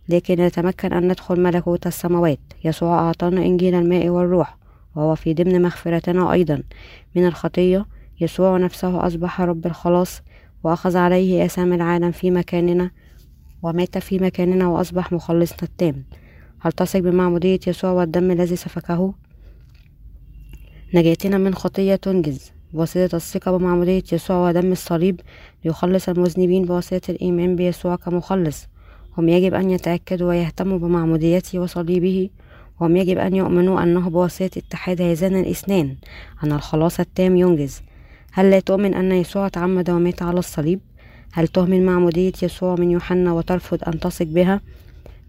لكن 0.08 0.34
نتمكن 0.34 0.92
أن 0.92 1.08
ندخل 1.08 1.40
ملكوت 1.40 1.86
السماوات 1.86 2.38
يسوع 2.64 2.98
أعطانا 2.98 3.40
إنجيل 3.40 3.74
الماء 3.74 4.08
والروح 4.08 4.56
وهو 4.94 5.14
في 5.14 5.34
ضمن 5.34 5.62
مغفرتنا 5.62 6.32
أيضا. 6.32 6.62
من 7.14 7.26
الخطية 7.26 7.86
يسوع 8.20 8.56
نفسه 8.56 9.06
أصبح 9.06 9.40
رب 9.40 9.66
الخلاص 9.66 10.22
وأخذ 10.64 10.96
عليه 10.96 11.44
آثام 11.44 11.72
العالم 11.72 12.10
في 12.10 12.30
مكاننا 12.30 12.90
ومات 13.62 13.98
في 13.98 14.18
مكاننا 14.18 14.66
وأصبح 14.66 15.12
مخلصنا 15.12 15.62
التام. 15.62 16.04
هل 16.60 16.72
تثق 16.72 17.00
بمعمودية 17.00 17.60
يسوع 17.66 17.90
والدم 17.90 18.30
الذي 18.30 18.56
سفكه؟ 18.56 19.14
نجاتنا 20.94 21.38
من 21.38 21.54
خطية 21.54 21.94
تنجز. 21.94 22.52
بواسطة 22.72 23.16
الثقة 23.16 23.58
بمعمودية 23.58 24.02
يسوع 24.12 24.48
ودم 24.48 24.72
الصليب 24.72 25.20
ليخلص 25.64 26.08
المذنبين 26.08 26.64
بواسطة 26.64 27.10
الإيمان 27.10 27.56
بيسوع 27.56 27.96
كمخلص. 27.96 28.66
هم 29.18 29.28
يجب 29.28 29.54
أن 29.54 29.70
يتأكدوا 29.70 30.28
ويهتموا 30.28 30.78
بمعموديته 30.78 31.58
وصليبه 31.58 32.30
وهم 32.80 32.96
يجب 32.96 33.18
أن 33.18 33.34
يؤمنوا 33.34 33.82
أنه 33.82 34.10
بواسطة 34.10 34.58
اتحاد 34.58 35.02
هذين 35.02 35.36
الاثنان 35.36 35.96
أن 36.44 36.52
الخلاص 36.52 37.00
التام 37.00 37.36
ينجز 37.36 37.82
هل 38.32 38.50
لا 38.50 38.60
تؤمن 38.60 38.94
أن 38.94 39.12
يسوع 39.12 39.48
تعمد 39.48 39.90
ومات 39.90 40.22
على 40.22 40.38
الصليب؟ 40.38 40.80
هل 41.32 41.48
تهمل 41.48 41.82
معمودية 41.82 42.32
يسوع 42.42 42.74
من 42.78 42.90
يوحنا 42.90 43.32
وترفض 43.32 43.78
أن 43.88 44.00
تثق 44.00 44.26
بها؟ 44.26 44.60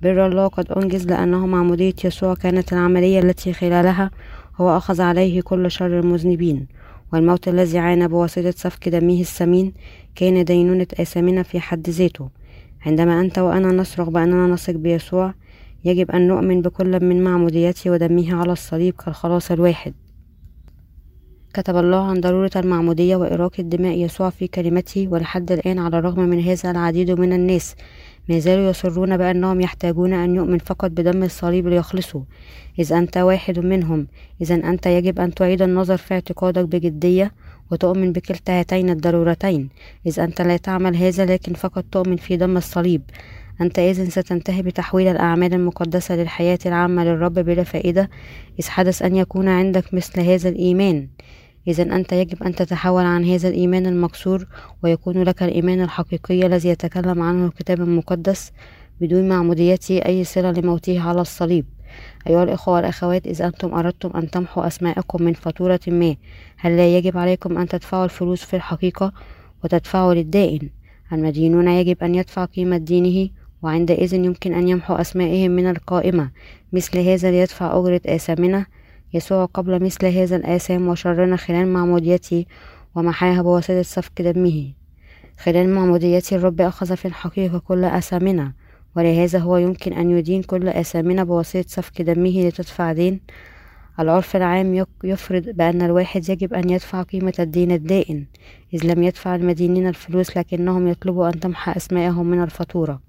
بر 0.02 0.28
الله 0.28 0.48
قد 0.48 0.72
أنجز 0.72 1.08
لأنه 1.08 1.48
معمودية 1.48 1.96
يسوع 2.04 2.34
كانت 2.34 2.74
العملية 2.74 3.20
التي 3.20 3.54
خلالها 3.54 4.12
هو 4.58 4.78
أخذ 4.78 5.02
عليه 5.02 5.42
كل 5.42 5.72
شر 5.72 6.00
المذنبين 6.00 6.68
والموت 7.14 7.48
الذي 7.48 7.78
عانى 7.80 8.08
بواسطة 8.08 8.52
سفك 8.52 8.90
دمه 8.90 9.20
الثمين 9.20 9.74
كان 10.16 10.46
دينونة 10.46 10.88
آثامنا 11.00 11.44
في 11.44 11.60
حد 11.60 11.90
ذاته 11.90 12.30
عندما 12.86 13.22
أنت 13.22 13.40
وأنا 13.40 13.68
نصرخ 13.68 14.10
بأننا 14.10 14.48
نثق 14.48 14.74
بيسوع 14.74 15.34
يجب 15.86 16.12
أن 16.12 16.28
نؤمن 16.28 16.62
بكل 16.62 17.06
من 17.06 17.24
معموديته 17.24 17.92
ودمه 17.92 18.36
على 18.36 18.52
الصليب 18.52 18.94
كالخلاص 18.94 19.52
الواحد. 19.52 19.94
كتب 21.54 21.78
الله 21.78 22.10
عن 22.10 22.22
ضرورة 22.22 22.52
المعمودية 22.56 23.16
وإراقة 23.16 23.64
دماء 23.64 23.98
يسوع 23.98 24.30
في 24.30 24.48
كلمته 24.48 25.08
ولحد 25.08 25.52
الآن 25.52 25.80
على 25.80 26.00
الرغم 26.00 26.20
من 26.20 26.40
هذا 26.40 26.72
العديد 26.72 27.12
من 27.12 27.34
الناس. 27.34 27.76
ما 28.30 28.40
زالوا 28.40 28.70
يصرون 28.70 29.18
بأنهم 29.18 29.62
يحتاجون 29.62 30.14
أن 30.14 30.36
يؤمن 30.36 30.58
فقط 30.58 30.92
بدم 30.92 31.24
الصليب 31.24 31.68
ليخلصوا 31.68 32.22
إذا 32.80 32.98
أنت 32.98 33.18
واحد 33.18 33.60
منهم 33.60 34.08
إذا 34.42 34.56
أنت 34.56 34.86
يجب 34.86 35.20
أن 35.20 35.34
تعيد 35.34 35.62
النظر 35.62 35.98
في 35.98 36.14
اعتقادك 36.14 36.66
بجدية. 36.66 37.32
وتؤمن 37.72 38.12
بكلتا 38.12 38.60
هاتين 38.60 38.90
الضرورتين. 38.90 39.70
إذا 40.06 40.24
أنت 40.24 40.42
لا 40.42 40.58
تعمل 40.58 40.96
هذا 40.96 41.26
لكن 41.26 41.54
فقط 41.54 41.86
تؤمن 41.92 42.16
في 42.16 42.38
دم 42.38 42.58
الصليب. 42.58 43.02
أنت 43.62 43.80
إذن 43.80 44.10
ستنتهي 44.10 44.62
بتحويل 44.62 45.08
الأعمال 45.08 45.54
المقدسة 45.54 46.16
للحياة 46.16 46.60
العامة 46.66 47.04
للرب 47.04 47.34
بلا 47.34 47.64
فائدة 47.64 48.10
إذ 48.60 48.68
حدث 48.70 49.02
أن 49.02 49.16
يكون 49.16 49.48
عندك 49.48 49.94
مثل 49.94 50.20
هذا 50.22 50.50
الإيمان. 50.50 51.08
إذا 51.68 51.84
أنت 51.84 52.14
يجب 52.14 52.44
أن 52.44 52.56
تتحول 52.56 53.06
عن 53.06 53.26
هذا 53.26 53.50
الإيمان 53.50 53.86
المكسور 53.86 54.48
ويكون 54.84 55.24
لك 55.24 55.44
الإيمان 55.44 55.82
الحقيقي 55.82 56.46
الذي 56.46 56.70
يتكلم 56.70 57.22
عنه 57.22 57.46
الكتاب 57.46 57.82
المقدس 57.82 58.52
بدون 59.02 59.30
معموديته 59.30 59.98
أي 60.06 60.24
صلة 60.24 60.52
لموته 60.52 61.02
على 61.02 61.22
الصليب. 61.22 61.66
أيها 62.28 62.44
الإخوة 62.44 62.74
والأخوات 62.74 63.28
إذا 63.28 63.46
أنتم 63.46 63.74
أردتم 63.74 64.12
أن 64.16 64.30
تمحوا 64.30 64.68
أسماءكم 64.68 65.24
من 65.24 65.34
فاتورة 65.34 65.80
ما 65.88 66.16
هل 66.58 66.78
لا 66.78 66.98
يجب 66.98 67.18
عليكم 67.18 67.58
أن 67.58 67.68
تدفعوا 67.68 68.06
الفلوس 68.06 68.44
في 68.44 68.56
الحقيقة 68.56 69.14
وتدفعوا 69.64 70.14
للدائن؟ 70.14 70.70
المدينون 71.14 71.68
يجب 71.68 72.04
أن 72.04 72.16
يدفع 72.16 72.46
قيمة 72.46 72.78
دينه 72.78 73.30
وعندئذ 73.62 74.14
يمكن 74.14 74.54
أن 74.54 74.68
يمحو 74.68 74.96
أسمائهم 74.96 75.52
من 75.52 75.70
القائمة. 75.70 76.32
مثل 76.74 77.00
هذا 77.00 77.32
ليدفع 77.32 77.80
أجرة 77.80 78.02
آثامنا. 78.06 78.66
يسوع 79.14 79.46
قبل 79.46 79.84
مثل 79.84 80.06
هذا 80.06 80.36
الآثام 80.36 80.88
وشرنا 80.88 81.36
خلال 81.36 81.68
معموديته 81.68 82.46
ومحاها 82.96 83.42
بواسطة 83.42 83.82
سفك 83.82 84.22
دمه. 84.22 84.74
خلال 85.38 85.70
معموديته 85.70 86.36
الرب 86.36 86.62
أخذ 86.62 86.96
في 86.96 87.06
الحقيقة 87.06 87.60
كل 87.60 87.84
آثامنا. 87.86 88.54
ولهذا 88.96 89.40
هو 89.40 89.58
يمكن 89.58 89.94
أن 89.94 90.10
يدين 90.10 90.44
كل 90.44 90.68
آثامنا 90.70 91.24
بواسطة 91.24 91.66
سفك 91.68 92.02
دمه 92.02 92.48
لتدفع 92.48 92.94
دين. 92.94 93.20
العرف 94.00 94.36
العام 94.36 94.86
يفرض 95.04 95.50
بأن 95.50 95.82
الواحد 95.82 96.30
يجب 96.30 96.54
أن 96.54 96.70
يدفع 96.70 97.02
قيمة 97.02 97.34
الدين 97.40 97.72
الدائن 97.72 98.26
إذ 98.74 98.86
لم 98.86 99.04
يدفع 99.04 99.36
المدينين 99.36 99.88
الفلوس 99.88 100.38
لكنهم 100.38 100.88
يطلبوا 100.88 101.28
أن 101.28 101.40
تمحى 101.40 101.72
أسمائهم 101.78 102.26
من 102.26 102.44
الفاتورة. 102.44 103.02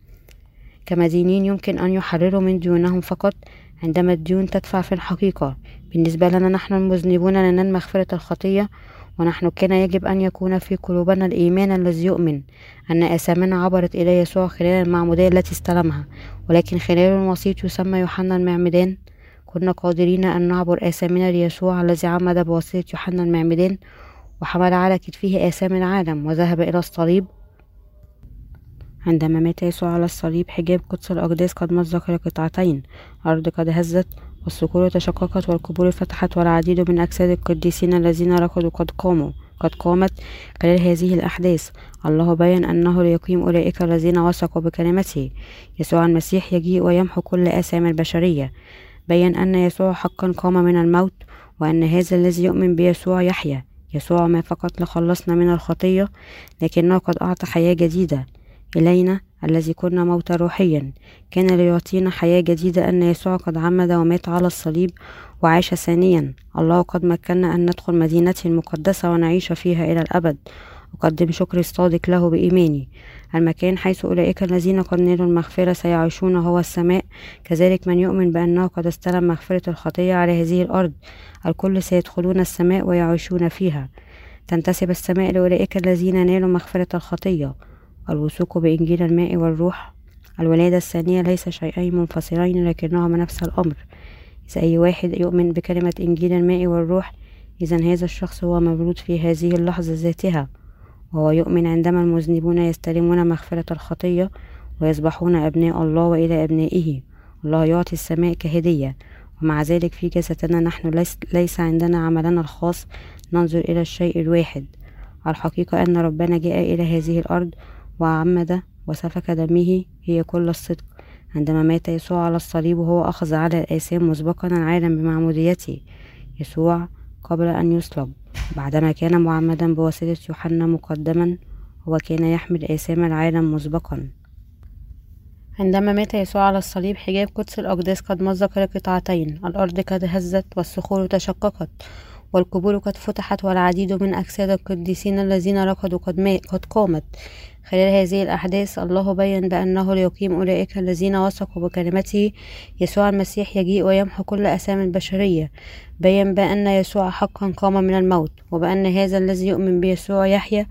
كمدينين 0.86 1.44
يمكن 1.44 1.78
أن 1.78 1.90
يحرروا 1.90 2.40
من 2.40 2.58
ديونهم 2.58 3.00
فقط 3.00 3.34
عندما 3.82 4.12
الديون 4.12 4.46
تدفع 4.46 4.80
في 4.80 4.92
الحقيقة. 4.92 5.56
بالنسبة 5.92 6.28
لنا 6.28 6.48
نحن 6.48 6.74
المذنبون 6.74 7.32
لننال 7.32 7.72
مغفرة 7.72 8.06
الخطية 8.12 8.68
ونحن 9.20 9.50
كان 9.50 9.72
يجب 9.72 10.04
أن 10.04 10.20
يكون 10.20 10.58
في 10.58 10.76
قلوبنا 10.76 11.26
الإيمان 11.26 11.72
الذي 11.72 12.04
يؤمن 12.04 12.42
أن 12.90 13.02
آثامنا 13.02 13.64
عبرت 13.64 13.94
إلى 13.94 14.18
يسوع 14.18 14.46
خلال 14.46 14.86
المعمودية 14.86 15.28
التي 15.28 15.52
استلمها. 15.52 16.06
ولكن 16.50 16.78
خلال 16.78 17.22
الوسيط 17.22 17.64
يسمى 17.64 17.98
يوحنا 17.98 18.36
المعمدان 18.36 18.96
كنا 19.46 19.72
قادرين 19.72 20.24
أن 20.24 20.48
نعبر 20.48 20.88
آثامنا 20.88 21.30
ليسوع 21.30 21.80
الذي 21.80 22.06
عمد 22.06 22.38
بواسطة 22.38 22.84
يوحنا 22.92 23.22
المعمدان 23.22 23.78
وحمل 24.42 24.72
على 24.72 24.98
كتفه 24.98 25.48
آثام 25.48 25.74
العالم 25.74 26.26
وذهب 26.26 26.60
إلى 26.60 26.78
الصليب. 26.78 27.26
عندما 29.06 29.40
مات 29.40 29.62
يسوع 29.62 29.90
على 29.90 30.04
الصليب 30.04 30.50
حجاب 30.50 30.80
قدس 30.88 31.10
الأقداس 31.12 31.52
قد 31.52 31.72
مزق 31.72 32.10
لقطعتين 32.10 32.82
الأرض 33.24 33.48
قد 33.48 33.68
هزت 33.68 34.08
والصخور 34.44 34.88
تشققت 34.88 35.48
والقبور 35.48 35.90
فتحت 35.90 36.36
والعديد 36.36 36.90
من 36.90 36.98
أجساد 36.98 37.30
القديسين 37.30 37.94
الذين 37.94 38.38
ركضوا 38.38 38.70
قد 38.70 38.90
قاموا 38.98 39.30
قد 39.60 39.74
قامت 39.74 40.12
خلال 40.62 40.80
هذه 40.80 41.14
الأحداث. 41.14 41.70
الله 42.06 42.34
بين 42.34 42.64
أنه 42.64 43.02
ليقيم 43.02 43.42
أولئك 43.42 43.82
الذين 43.82 44.18
وثقوا 44.18 44.62
بكلمته. 44.62 45.30
يسوع 45.78 46.06
المسيح 46.06 46.52
يجيء 46.52 46.82
ويمحو 46.82 47.22
كل 47.22 47.48
آثام 47.48 47.86
البشرية. 47.86 48.52
بين 49.08 49.36
أن 49.36 49.54
يسوع 49.54 49.92
حقا 49.92 50.32
قام 50.32 50.54
من 50.54 50.76
الموت 50.76 51.12
وأن 51.60 51.82
هذا 51.82 52.16
الذي 52.16 52.44
يؤمن 52.44 52.74
بيسوع 52.76 53.22
يحيا. 53.22 53.64
يسوع 53.94 54.26
ما 54.26 54.40
فقط 54.40 54.80
لخلصنا 54.80 55.34
من 55.34 55.52
الخطية 55.52 56.08
لكنه 56.62 56.98
قد 56.98 57.14
أعطى 57.22 57.46
حياة 57.46 57.72
جديدة. 57.72 58.26
إلينا 58.76 59.20
الذي 59.44 59.74
كنا 59.74 60.04
موتى 60.04 60.32
روحيا. 60.32 60.92
كان 61.30 61.46
ليعطينا 61.46 62.10
حياة 62.10 62.40
جديدة 62.40 62.88
أن 62.88 63.02
يسوع 63.02 63.36
قد 63.36 63.58
عمد 63.58 63.92
ومات 63.92 64.28
على 64.28 64.46
الصليب 64.46 64.90
وعاش 65.42 65.74
ثانيا. 65.74 66.34
الله 66.58 66.82
قد 66.82 67.04
مكننا 67.04 67.54
أن 67.54 67.62
ندخل 67.62 67.94
مدينته 67.94 68.48
المقدسة 68.48 69.10
ونعيش 69.10 69.52
فيها 69.52 69.92
إلى 69.92 70.00
الأبد. 70.00 70.36
أقدم 70.94 71.30
شكري 71.30 71.60
الصادق 71.60 72.10
له 72.10 72.30
بإيماني. 72.30 72.88
المكان 73.34 73.78
حيث 73.78 74.04
أولئك 74.04 74.42
الذين 74.42 74.82
قد 74.82 75.00
نالوا 75.00 75.26
المغفرة 75.26 75.72
سيعيشون 75.72 76.36
هو 76.36 76.58
السماء. 76.58 77.04
كذلك 77.44 77.88
من 77.88 77.98
يؤمن 77.98 78.30
بأنه 78.30 78.66
قد 78.66 78.86
استلم 78.86 79.24
مغفرة 79.24 79.70
الخطية 79.70 80.14
على 80.14 80.42
هذه 80.42 80.62
الأرض. 80.62 80.92
الكل 81.46 81.82
سيدخلون 81.82 82.40
السماء 82.40 82.86
ويعيشون 82.86 83.48
فيها. 83.48 83.88
تنتسب 84.48 84.90
السماء 84.90 85.32
لأولئك 85.32 85.76
الذين 85.76 86.26
نالوا 86.26 86.48
مغفرة 86.48 86.88
الخطية. 86.94 87.54
الوثوق 88.10 88.58
بإنجيل 88.58 89.02
الماء 89.02 89.36
والروح 89.36 89.94
الولادة 90.40 90.76
الثانية 90.76 91.22
ليس 91.22 91.48
شيئين 91.48 91.94
منفصلين 91.94 92.68
لكنهما 92.68 93.16
نفس 93.18 93.42
الأمر. 93.42 93.74
إذا 94.50 94.62
أي 94.62 94.78
واحد 94.78 95.20
يؤمن 95.20 95.52
بكلمة 95.52 95.92
إنجيل 96.00 96.32
الماء 96.32 96.66
والروح 96.66 97.12
إذا 97.62 97.76
هذا 97.76 98.04
الشخص 98.04 98.44
هو 98.44 98.60
مولود 98.60 98.98
في 98.98 99.20
هذه 99.20 99.50
اللحظة 99.54 99.94
ذاتها 99.94 100.48
وهو 101.12 101.30
يؤمن 101.30 101.66
عندما 101.66 102.02
المذنبون 102.02 102.58
يستلمون 102.58 103.28
مغفرة 103.28 103.64
الخطية 103.70 104.30
ويصبحون 104.80 105.36
أبناء 105.36 105.82
الله 105.82 106.04
وإلى 106.04 106.44
أبنائه. 106.44 107.02
الله 107.44 107.64
يعطي 107.64 107.92
السماء 107.92 108.32
كهدية. 108.32 108.96
ومع 109.42 109.62
ذلك 109.62 109.92
في 109.92 110.08
جسدنا 110.08 110.60
نحن 110.60 111.04
ليس, 111.32 111.60
عندنا 111.60 112.06
عملنا 112.06 112.40
الخاص. 112.40 112.86
ننظر 113.32 113.58
إلى 113.58 113.80
الشيء 113.80 114.20
الواحد. 114.20 114.64
الحقيقة 115.26 115.82
أن 115.82 115.96
ربنا 115.96 116.38
جاء 116.38 116.74
إلى 116.74 116.98
هذه 116.98 117.18
الأرض 117.18 117.50
وعمد 118.00 118.62
وسفك 118.86 119.30
دمه 119.30 119.84
هي 120.04 120.22
كل 120.22 120.48
الصدق. 120.48 120.84
عندما 121.34 121.62
مات 121.62 121.88
يسوع 121.88 122.18
على 122.18 122.36
الصليب 122.36 122.78
وهو 122.78 123.04
أخذ 123.04 123.34
على 123.34 123.60
الآثام 123.60 124.10
مسبقا 124.10 124.48
العالم 124.48 124.96
بمعموديته 124.96 125.80
يسوع 126.40 126.88
قبل 127.24 127.46
أن 127.46 127.72
يصلب. 127.72 128.12
بعدما 128.56 128.92
كان 128.92 129.20
معمدا 129.20 129.74
بواسطة 129.74 130.16
يوحنا 130.28 130.66
مقدما 130.66 131.38
هو 131.88 131.98
كان 131.98 132.24
يحمل 132.24 132.64
آثام 132.64 133.04
العالم 133.04 133.54
مسبقا. 133.54 134.08
عندما 135.58 135.92
مات 135.92 136.14
يسوع 136.14 136.42
على 136.42 136.58
الصليب 136.58 136.96
حجاب 136.96 137.28
قدس 137.34 137.58
الأقداس 137.58 138.00
قد 138.00 138.22
مزق 138.22 138.58
لقطعتين. 138.58 139.40
الأرض 139.44 139.80
قد 139.80 140.04
هزت 140.04 140.46
والصخور 140.56 141.06
تشققت 141.06 141.70
والقبور 142.32 142.78
قد 142.78 142.96
فتحت 142.96 143.44
والعديد 143.44 144.02
من 144.02 144.14
أجساد 144.14 144.50
القديسين 144.50 145.18
الذين 145.18 145.64
ركضوا 145.64 145.98
قد, 145.98 146.40
قد 146.48 146.64
قامت. 146.64 147.04
خلال 147.64 147.94
هذه 147.94 148.22
الأحداث 148.22 148.78
الله 148.78 149.12
بين 149.12 149.48
بأنه 149.48 149.94
ليقيم 149.94 150.32
أولئك 150.32 150.78
الذين 150.78 151.16
وثقوا 151.16 151.68
بكلمته 151.68 152.32
يسوع 152.80 153.08
المسيح 153.08 153.56
يجيء 153.56 153.82
ويمحو 153.82 154.24
كل 154.24 154.46
أسامي 154.46 154.84
البشرية. 154.84 155.50
بين 156.00 156.34
بأن 156.34 156.66
يسوع 156.66 157.10
حقا 157.10 157.52
قام 157.56 157.84
من 157.84 157.94
الموت 157.94 158.32
وبأن 158.50 158.86
هذا 158.86 159.18
الذي 159.18 159.46
يؤمن 159.46 159.80
بيسوع 159.80 160.26
يحيا. 160.26 160.66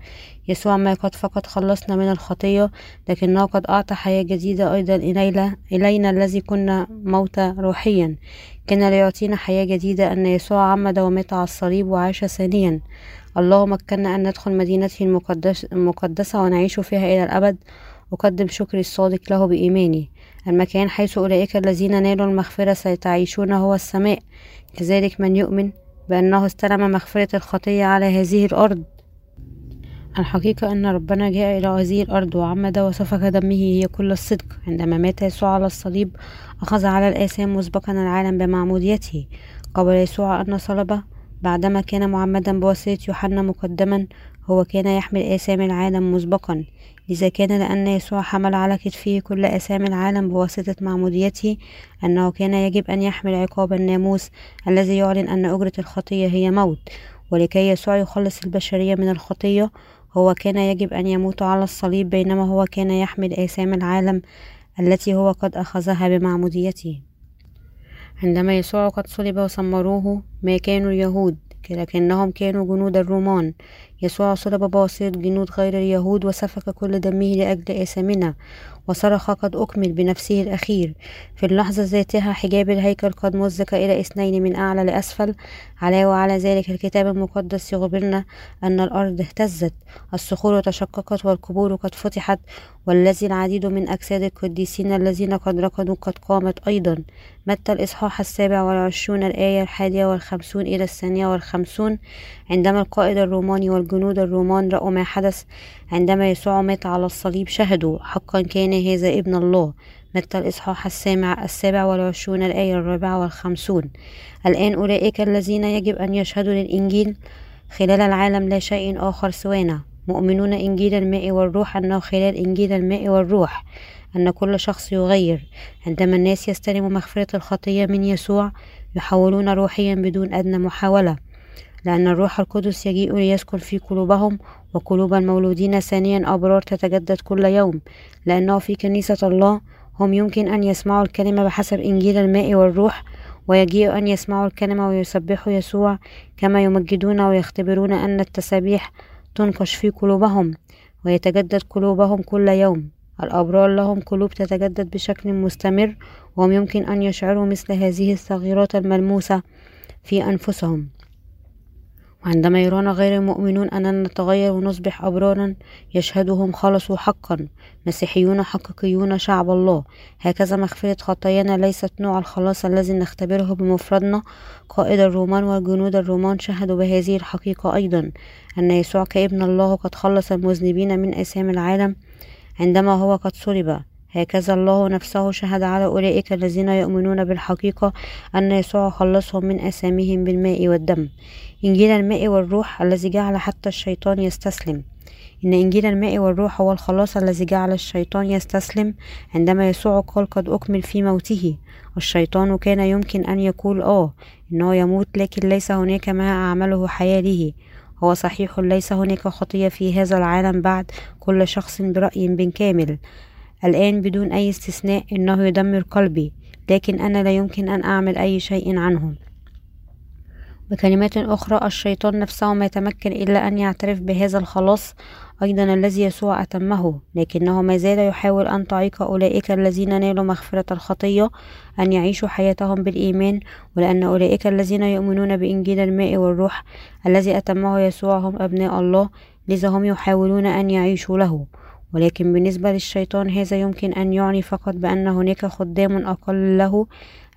يسوع 0.48 0.76
ما 0.76 0.94
قد 0.94 1.14
فقط 1.14 1.46
خلصنا 1.46 1.96
من 1.96 2.10
الخطية 2.10 2.70
لكنه 3.08 3.44
قد 3.44 3.66
أعطى 3.66 3.94
حياة 3.94 4.22
جديدة 4.22 4.74
أيضا 4.74 4.96
إلينا, 4.96 5.56
إلينا 5.72 6.10
الذي 6.10 6.40
كنا 6.40 6.86
موتى 7.04 7.54
روحيا. 7.58 8.16
كان 8.66 8.90
ليعطينا 8.90 9.36
حياة 9.36 9.64
جديدة 9.64 10.12
أن 10.12 10.26
يسوع 10.26 10.62
عمد 10.62 10.98
ومات 10.98 11.32
على 11.32 11.44
الصليب 11.44 11.86
وعاش 11.86 12.24
ثانيا. 12.24 12.80
الله 13.38 13.66
مكننا 13.66 14.14
أن 14.14 14.28
ندخل 14.28 14.56
مدينته 14.56 15.04
المقدس 15.04 15.64
المقدسة 15.64 16.42
ونعيش 16.42 16.80
فيها 16.80 17.06
إلى 17.06 17.24
الأبد. 17.24 17.56
أقدم 18.12 18.48
شكري 18.48 18.80
الصادق 18.80 19.20
له 19.30 19.46
بإيماني. 19.46 20.10
المكان 20.46 20.90
حيث 20.90 21.18
أولئك 21.18 21.56
الذين 21.56 22.02
نالوا 22.02 22.26
المغفرة 22.26 22.72
سيتعيشون 22.72 23.52
هو 23.52 23.74
السماء. 23.74 24.18
كذلك 24.74 25.20
من 25.20 25.36
يؤمن 25.36 25.70
بأنه 26.08 26.46
استلم 26.46 26.90
مغفرة 26.90 27.28
الخطية 27.36 27.84
على 27.84 28.06
هذه 28.20 28.46
الأرض. 28.46 28.82
الحقيقة 30.18 30.72
أن 30.72 30.86
ربنا 30.86 31.30
جاء 31.30 31.58
إلى 31.58 31.66
هذه 31.66 32.02
الأرض 32.02 32.34
وعمد 32.34 32.78
وسفك 32.78 33.18
دمه 33.20 33.54
هي 33.54 33.86
كل 33.86 34.12
الصدق. 34.12 34.46
عندما 34.66 34.98
مات 34.98 35.22
يسوع 35.22 35.48
على 35.48 35.66
الصليب 35.66 36.16
أخذ 36.62 36.86
على 36.86 37.08
الآثام 37.08 37.56
مسبقا 37.56 37.92
العالم 37.92 38.38
بمعموديته. 38.38 39.26
قبل 39.74 39.94
يسوع 39.94 40.40
أن 40.40 40.58
صلب 40.58 41.00
بعدما 41.42 41.80
كان 41.80 42.10
معمدا 42.10 42.60
بواسطة 42.60 42.98
يوحنا 43.08 43.42
مقدما 43.42 44.06
هو 44.46 44.64
كان 44.64 44.86
يحمل 44.86 45.22
آثام 45.22 45.60
العالم 45.60 46.14
مسبقا. 46.14 46.64
إذا 47.10 47.28
كان 47.28 47.58
لأن 47.58 47.86
يسوع 47.86 48.22
حمل 48.22 48.54
على 48.54 48.78
كتفه 48.78 49.18
كل 49.18 49.44
آثام 49.44 49.86
العالم 49.86 50.28
بواسطة 50.28 50.76
معموديته 50.80 51.56
أنه 52.04 52.30
كان 52.30 52.54
يجب 52.54 52.90
أن 52.90 53.02
يحمل 53.02 53.34
عقاب 53.34 53.72
الناموس 53.72 54.30
الذي 54.68 54.96
يعلن 54.96 55.28
أن 55.28 55.44
أجرة 55.44 55.72
الخطية 55.78 56.26
هي 56.26 56.50
موت. 56.50 56.78
ولكي 57.30 57.68
يسوع 57.68 57.96
يخلص 57.96 58.44
البشرية 58.44 58.94
من 58.94 59.08
الخطية 59.08 59.70
هو 60.12 60.34
كان 60.34 60.56
يجب 60.56 60.92
أن 60.92 61.06
يموت 61.06 61.42
على 61.42 61.64
الصليب 61.64 62.10
بينما 62.10 62.44
هو 62.44 62.64
كان 62.64 62.90
يحمل 62.90 63.32
آثام 63.32 63.74
العالم 63.74 64.22
التي 64.80 65.14
هو 65.14 65.32
قد 65.32 65.56
أخذها 65.56 66.08
بمعموديته. 66.08 67.09
عندما 68.22 68.58
يسوع 68.58 68.88
قد 68.88 69.06
صلب 69.06 69.38
وسمروه 69.38 70.22
ما 70.42 70.56
كانوا 70.56 70.90
اليهود 70.90 71.36
لكنهم 71.70 72.30
كانوا 72.30 72.66
جنود 72.66 72.96
الرومان. 72.96 73.54
يسوع 74.02 74.34
صلب 74.34 74.70
بواسطة 74.70 75.08
جنود 75.08 75.50
غير 75.58 75.78
اليهود 75.78 76.24
وسفك 76.24 76.70
كل 76.70 77.00
دمه 77.00 77.34
لأجل 77.34 77.76
آثامنا 77.82 78.34
وصرخ 78.88 79.30
قد 79.30 79.56
أكمل 79.56 79.92
بنفسه 79.92 80.42
الأخير. 80.42 80.94
في 81.36 81.46
اللحظة 81.46 81.82
ذاتها 81.82 82.32
حجاب 82.32 82.70
الهيكل 82.70 83.10
قد 83.10 83.36
مزق 83.36 83.74
إلى 83.74 84.00
إثنين 84.00 84.42
من 84.42 84.56
أعلى 84.56 84.84
لأسفل. 84.84 85.34
على 85.80 86.06
وعلى 86.06 86.38
ذلك 86.38 86.70
الكتاب 86.70 87.06
المقدس 87.06 87.72
يخبرنا 87.72 88.24
أن 88.64 88.80
الأرض 88.80 89.20
اهتزت 89.20 89.74
الصخور 90.14 90.60
تشققت 90.60 91.26
والقبور 91.26 91.74
قد 91.74 91.94
فتحت 91.94 92.38
والذي 92.86 93.26
العديد 93.26 93.66
من 93.66 93.88
أجساد 93.88 94.22
القديسين 94.22 94.92
الذين 94.92 95.34
قد 95.34 95.60
ركضوا 95.60 95.96
قد 96.00 96.18
قامت 96.18 96.68
أيضا. 96.68 97.02
متى 97.46 97.72
الإصحاح 97.72 98.20
السابع 98.20 98.62
والعشرون 98.62 99.22
الآية 99.22 99.62
الحادية 99.62 100.06
والخمسون 100.06 100.62
إلى 100.62 100.84
الثانية 100.84 101.26
والخمسون؟ 101.26 101.98
عندما 102.50 102.80
القائد 102.80 103.18
الروماني 103.18 103.70
والجنود 103.70 103.89
الرومان 103.94 104.68
رأوا 104.68 104.90
ما 104.90 105.04
حدث 105.04 105.42
عندما 105.92 106.30
يسوع 106.30 106.62
مات 106.62 106.86
على 106.86 107.06
الصليب 107.06 107.48
شهدوا. 107.48 107.98
حقا 107.98 108.42
كان 108.42 108.72
هذا 108.86 109.18
ابن 109.18 109.34
الله. 109.34 109.72
متى 110.14 110.38
الإصحاح 110.38 110.86
السامع 110.86 111.44
السابع 111.44 111.84
والعشرون 111.84 112.42
الآية 112.42 112.74
الرابعة 112.74 113.20
والخمسون؟ 113.20 113.90
الآن 114.46 114.74
أولئك 114.74 115.20
الذين 115.20 115.64
يجب 115.64 115.96
أن 115.96 116.14
يشهدوا 116.14 116.52
للإنجيل 116.52 117.16
خلال 117.76 118.00
العالم 118.00 118.48
لا 118.48 118.58
شيء 118.58 119.08
آخر 119.08 119.30
سوانا. 119.30 119.80
مؤمنون 120.08 120.52
إنجيل 120.52 120.94
الماء 120.94 121.30
والروح 121.30 121.76
أنه 121.76 121.98
خلال 121.98 122.36
إنجيل 122.36 122.72
الماء 122.72 123.08
والروح. 123.08 123.64
أن 124.16 124.30
كل 124.30 124.60
شخص 124.60 124.92
يغير. 124.92 125.46
عندما 125.86 126.16
الناس 126.16 126.48
يستلموا 126.48 126.88
مغفرة 126.90 127.26
الخطية 127.34 127.86
من 127.86 128.04
يسوع 128.04 128.52
يحولون 128.96 129.48
روحيا 129.48 129.94
بدون 129.94 130.34
أدنى 130.34 130.58
محاولة. 130.58 131.16
لأن 131.84 132.08
الروح 132.08 132.40
القدس 132.40 132.86
يجيء 132.86 133.14
ليسكن 133.14 133.58
في 133.58 133.78
قلوبهم 133.78 134.38
وقلوب 134.74 135.14
المولودين 135.14 135.80
ثانيا 135.80 136.34
أبرار 136.34 136.62
تتجدد 136.62 137.20
كل 137.20 137.44
يوم. 137.44 137.80
لأنه 138.26 138.58
في 138.58 138.74
كنيسة 138.74 139.28
الله 139.28 139.60
هم 140.00 140.14
يمكن 140.14 140.48
أن 140.48 140.64
يسمعوا 140.64 141.02
الكلمة 141.02 141.44
بحسب 141.44 141.80
إنجيل 141.80 142.16
الماء 142.16 142.54
والروح 142.54 143.04
ويجيء 143.48 143.98
أن 143.98 144.06
يسمعوا 144.08 144.46
الكلمة 144.46 144.88
ويسبحوا 144.88 145.52
يسوع 145.52 145.98
كما 146.36 146.62
يمجدون 146.62 147.20
ويختبرون 147.20 147.92
أن 147.92 148.20
التسابيح 148.20 148.92
تنقش 149.34 149.74
في 149.74 149.90
قلوبهم 149.90 150.54
ويتجدد 151.04 151.62
قلوبهم 151.70 152.22
كل 152.22 152.48
يوم. 152.48 152.90
الأبرار 153.22 153.68
لهم 153.68 154.00
قلوب 154.00 154.30
تتجدد 154.30 154.90
بشكل 154.90 155.32
مستمر 155.32 155.96
وهم 156.36 156.52
يمكن 156.52 156.84
أن 156.84 157.02
يشعروا 157.02 157.46
مثل 157.46 157.72
هذه 157.72 158.12
التغييرات 158.12 158.74
الملموسة 158.74 159.42
في 160.04 160.24
أنفسهم. 160.24 160.88
وعندما 162.26 162.62
يرانا 162.62 162.92
غير 162.92 163.16
المؤمنون 163.18 163.68
أننا 163.68 164.02
نتغير 164.02 164.52
ونصبح 164.52 165.04
أبرارا 165.04 165.54
يشهدهم 165.94 166.52
خلصوا 166.52 166.96
حقا 166.96 167.48
مسيحيون 167.86 168.42
حقيقيون 168.42 169.18
شعب 169.18 169.50
الله. 169.50 169.84
هكذا 170.20 170.56
مغفرة 170.56 170.96
خطايانا 171.00 171.56
ليست 171.56 171.92
نوع 172.00 172.18
الخلاص 172.18 172.64
الذي 172.64 172.92
نختبره 172.92 173.54
بمفردنا. 173.54 174.22
قائد 174.68 175.00
الرومان 175.00 175.44
والجنود 175.44 175.96
الرومان 175.96 176.38
شهدوا 176.38 176.76
بهذه 176.76 177.16
الحقيقة 177.16 177.74
أيضا 177.74 178.10
أن 178.58 178.70
يسوع 178.70 179.04
كابن 179.04 179.42
الله 179.42 179.74
قد 179.74 179.94
خلص 179.94 180.32
المذنبين 180.32 180.98
من 180.98 181.14
أسام 181.14 181.50
العالم 181.50 181.96
عندما 182.60 182.92
هو 182.92 183.16
قد 183.16 183.36
صلب. 183.36 183.80
هكذا 184.12 184.54
الله 184.54 184.88
نفسه 184.88 185.30
شهد 185.30 185.62
على 185.62 185.84
أولئك 185.84 186.32
الذين 186.32 186.68
يؤمنون 186.68 187.24
بالحقيقة 187.24 187.92
أن 188.34 188.52
يسوع 188.52 188.90
خلصهم 188.90 189.44
من 189.44 189.60
أسامهم 189.60 190.24
بالماء 190.24 190.68
والدم. 190.68 191.08
إنجيل 191.64 191.90
الماء 191.90 192.28
والروح 192.28 192.82
الذي 192.82 193.08
جعل 193.08 193.36
حتى 193.36 193.68
الشيطان 193.68 194.18
يستسلم. 194.18 194.82
إن 195.44 195.52
إنجيل 195.52 195.86
الماء 195.86 196.18
والروح 196.18 196.60
هو 196.60 196.72
الخلاص 196.72 197.16
الذي 197.16 197.44
جعل 197.44 197.72
الشيطان 197.72 198.30
يستسلم 198.30 198.94
عندما 199.34 199.68
يسوع 199.68 200.00
قال 200.00 200.30
قد 200.30 200.48
أكمل 200.48 200.82
في 200.82 201.02
موته. 201.02 201.56
الشيطان 201.96 202.58
كان 202.58 202.80
يمكن 202.80 203.24
أن 203.24 203.40
يقول 203.40 203.82
آه 203.82 204.14
إنه 204.52 204.74
يموت 204.74 205.08
لكن 205.16 205.48
ليس 205.48 205.72
هناك 205.72 206.08
ما 206.08 206.28
أعمله 206.30 206.88
حياة 206.88 207.20
له 207.20 207.52
هو 208.04 208.14
صحيح 208.14 208.58
ليس 208.58 208.92
هناك 208.92 209.28
خطية 209.28 209.68
في 209.68 210.00
هذا 210.00 210.18
العالم 210.18 210.60
بعد 210.62 210.90
كل 211.18 211.48
شخص 211.48 211.82
برأي 211.82 212.28
بالكامل. 212.28 212.98
الآن 213.64 214.00
بدون 214.00 214.32
أي 214.32 214.50
استثناء 214.50 215.04
إنه 215.12 215.46
يدمر 215.46 215.80
قلبي 215.80 216.32
لكن 216.70 217.00
أنا 217.00 217.22
لا 217.22 217.36
يمكن 217.36 217.68
أن 217.68 217.84
أعمل 217.84 218.18
أي 218.18 218.40
شيء 218.40 218.78
عنه. 218.78 219.29
بكلمات 220.70 221.16
أخرى 221.16 221.66
الشيطان 221.66 222.18
نفسه 222.18 222.54
ما 222.54 222.64
يتمكن 222.64 223.12
إلا 223.12 223.48
أن 223.48 223.58
يعترف 223.58 224.00
بهذا 224.00 224.38
الخلاص 224.38 224.94
أيضا 225.42 225.64
الذي 225.64 226.02
يسوع 226.02 226.42
أتمه. 226.42 227.00
لكنه 227.14 227.62
ما 227.62 227.76
زال 227.76 227.98
يحاول 227.98 228.46
أن 228.46 228.66
تعيق 228.66 229.02
أولئك 229.02 229.50
الذين 229.50 230.00
نالوا 230.00 230.24
مغفرة 230.24 230.64
الخطية 230.70 231.30
أن 231.78 231.92
يعيشوا 231.92 232.28
حياتهم 232.28 232.74
بالإيمان 232.74 233.40
ولأن 233.76 234.02
أولئك 234.02 234.46
الذين 234.46 234.82
يؤمنون 234.82 235.36
بإنجيل 235.36 235.80
الماء 235.80 236.16
والروح 236.16 236.64
الذي 237.06 237.36
أتمه 237.36 237.80
يسوع 237.80 238.18
هم 238.18 238.42
أبناء 238.42 238.80
الله 238.80 239.08
لذا 239.48 239.68
هم 239.68 239.84
يحاولون 239.84 240.46
أن 240.46 240.70
يعيشوا 240.70 241.18
له. 241.18 241.46
ولكن 241.94 242.32
بالنسبة 242.32 242.72
للشيطان 242.72 243.30
هذا 243.30 243.60
يمكن 243.60 243.92
أن 243.92 244.12
يعني 244.12 244.42
فقط 244.42 244.74
بأن 244.74 245.08
هناك 245.08 245.46
خدام 245.46 246.06
أقل 246.06 246.58
له 246.58 246.86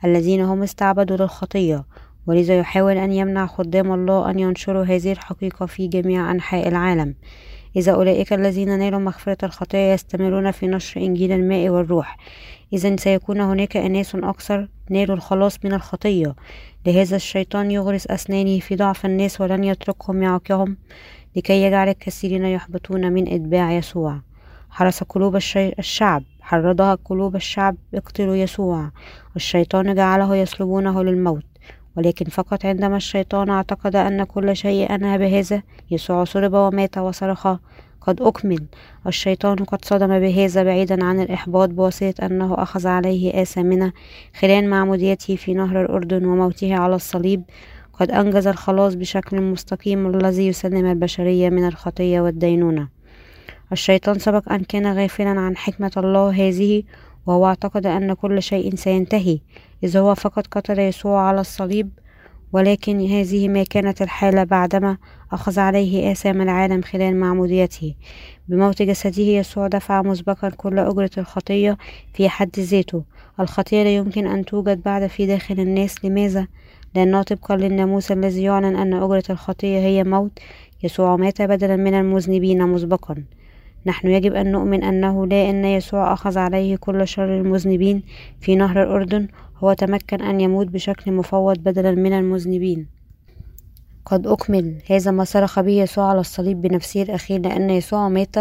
الذين 0.05 0.41
هم 0.41 0.63
استعبدوا 0.63 1.17
للخطية. 1.17 1.83
ولذا 2.27 2.59
يحاول 2.59 2.97
أن 2.97 3.11
يمنع 3.11 3.45
خدام 3.45 3.93
الله 3.93 4.29
أن 4.29 4.39
ينشروا 4.39 4.83
هذه 4.83 5.11
الحقيقة 5.11 5.65
في 5.65 5.87
جميع 5.87 6.31
أنحاء 6.31 6.67
العالم. 6.67 7.15
إذا 7.75 7.91
أولئك 7.91 8.33
الذين 8.33 8.79
نالوا 8.79 8.99
مغفرة 8.99 9.37
الخطايا 9.43 9.93
يستمرون 9.93 10.51
في 10.51 10.67
نشر 10.67 11.01
إنجيل 11.01 11.31
الماء 11.31 11.69
والروح. 11.69 12.17
إذا 12.73 12.95
سيكون 12.95 13.41
هناك 13.41 13.77
أناس 13.77 14.15
أكثر 14.15 14.67
نالوا 14.89 15.15
الخلاص 15.15 15.65
من 15.65 15.73
الخطية. 15.73 16.35
لهذا 16.85 17.15
الشيطان 17.15 17.71
يغرس 17.71 18.07
أسنانه 18.07 18.59
في 18.59 18.75
ضعف 18.75 19.05
الناس 19.05 19.41
ولن 19.41 19.63
يتركهم 19.63 20.23
يعقهم 20.23 20.77
لكي 21.35 21.63
يجعل 21.63 21.89
الكثيرين 21.89 22.45
يحبطون 22.45 23.11
من 23.11 23.33
إتباع 23.33 23.71
يسوع. 23.71 24.19
حرس 24.69 25.03
قلوب 25.03 25.35
الشعب. 25.79 26.23
حرضها 26.41 26.95
قلوب 27.05 27.35
الشعب. 27.35 27.75
اقتلوا 27.93 28.35
يسوع. 28.35 28.91
والشيطان 29.33 29.95
جعله 29.95 30.35
يصلبونه 30.35 31.03
للموت. 31.03 31.52
ولكن 31.97 32.25
فقط 32.25 32.65
عندما 32.65 32.97
الشيطان 32.97 33.49
اعتقد 33.49 33.95
أن 33.95 34.23
كل 34.23 34.55
شيء 34.55 34.95
أنهى 34.95 35.17
بهذا 35.17 35.61
يسوع 35.91 36.23
صلب 36.23 36.53
ومات 36.53 36.97
وصرخ. 36.97 37.47
قد 38.01 38.21
أكمل. 38.21 38.65
الشيطان 39.07 39.55
قد 39.55 39.85
صدم 39.85 40.19
بهذا 40.19 40.63
بعيدا 40.63 41.05
عن 41.05 41.19
الإحباط 41.19 41.69
بواسطة 41.69 42.25
أنه 42.25 42.53
أخذ 42.53 42.87
عليه 42.87 43.41
آثامنا 43.41 43.91
خلال 44.39 44.69
معموديته 44.69 45.35
في 45.35 45.53
نهر 45.53 45.81
الأردن 45.81 46.25
وموته 46.25 46.75
على 46.75 46.95
الصليب 46.95 47.43
قد 47.93 48.11
أنجز 48.11 48.47
الخلاص 48.47 48.93
بشكل 48.93 49.41
مستقيم 49.41 50.07
الذي 50.07 50.47
يسلم 50.47 50.85
البشرية 50.85 51.49
من 51.49 51.67
الخطية 51.67 52.21
والدينونة. 52.21 52.87
الشيطان 53.71 54.19
سبق 54.19 54.51
أن 54.51 54.63
كان 54.63 54.97
غافلا 54.97 55.29
عن 55.29 55.57
حكمة 55.57 55.91
الله 55.97 56.29
هذه 56.29 56.83
وهو 57.25 57.45
اعتقد 57.45 57.85
أن 57.85 58.13
كل 58.13 58.41
شيء 58.41 58.75
سينتهي. 58.75 59.39
إذ 59.83 59.97
هو 59.97 60.15
فقط 60.15 60.47
قتل 60.47 60.79
يسوع 60.79 61.21
على 61.21 61.41
الصليب 61.41 61.89
ولكن 62.53 63.05
هذه 63.07 63.47
ما 63.47 63.63
كانت 63.63 64.01
الحالة 64.01 64.43
بعدما 64.43 64.97
أخذ 65.31 65.59
عليه 65.59 66.11
آثام 66.11 66.41
العالم 66.41 66.81
خلال 66.81 67.15
معموديته. 67.15 67.93
بموت 68.47 68.81
جسده 68.81 69.23
يسوع 69.23 69.67
دفع 69.67 70.01
مسبقا 70.01 70.49
كل 70.49 70.79
أجرة 70.79 71.09
الخطية 71.17 71.77
في 72.13 72.29
حد 72.29 72.59
ذاته. 72.59 73.03
الخطية 73.39 73.83
لا 73.83 73.95
يمكن 73.95 74.27
أن 74.27 74.45
توجد 74.45 74.83
بعد 74.83 75.07
في 75.07 75.25
داخل 75.25 75.59
الناس. 75.59 76.05
لماذا؟ 76.05 76.47
لأنه 76.95 77.21
طبقا 77.21 77.55
للناموس 77.55 78.11
الذي 78.11 78.43
يعلن 78.43 78.75
أن 78.75 78.93
أجرة 78.93 79.23
الخطية 79.29 79.79
هي 79.79 80.03
موت. 80.03 80.39
يسوع 80.83 81.15
مات 81.15 81.41
بدلا 81.41 81.75
من 81.75 81.93
المذنبين 81.93 82.67
مسبقا. 82.67 83.23
نحن 83.85 84.07
يجب 84.07 84.33
أن 84.33 84.51
نؤمن 84.51 84.83
أنه 84.83 85.27
لا 85.27 85.49
أن 85.49 85.65
يسوع 85.65 86.13
أخذ 86.13 86.37
عليه 86.37 86.75
كل 86.75 87.07
شر 87.07 87.37
المذنبين 87.37 88.03
في 88.41 88.55
نهر 88.55 88.83
الأردن 88.83 89.27
هو 89.57 89.73
تمكن 89.73 90.21
أن 90.21 90.41
يموت 90.41 90.67
بشكل 90.67 91.11
مفوض 91.11 91.57
بدلا 91.57 91.91
من 91.91 92.13
المذنبين. 92.13 92.87
قد 94.05 94.27
أكمل. 94.27 94.81
هذا 94.89 95.11
ما 95.11 95.23
صرخ 95.23 95.59
به 95.59 95.71
يسوع 95.71 96.05
على 96.05 96.19
الصليب 96.19 96.61
بنفسه 96.61 97.01
الأخير 97.01 97.41
لأن 97.41 97.69
يسوع 97.69 98.09
مات. 98.09 98.35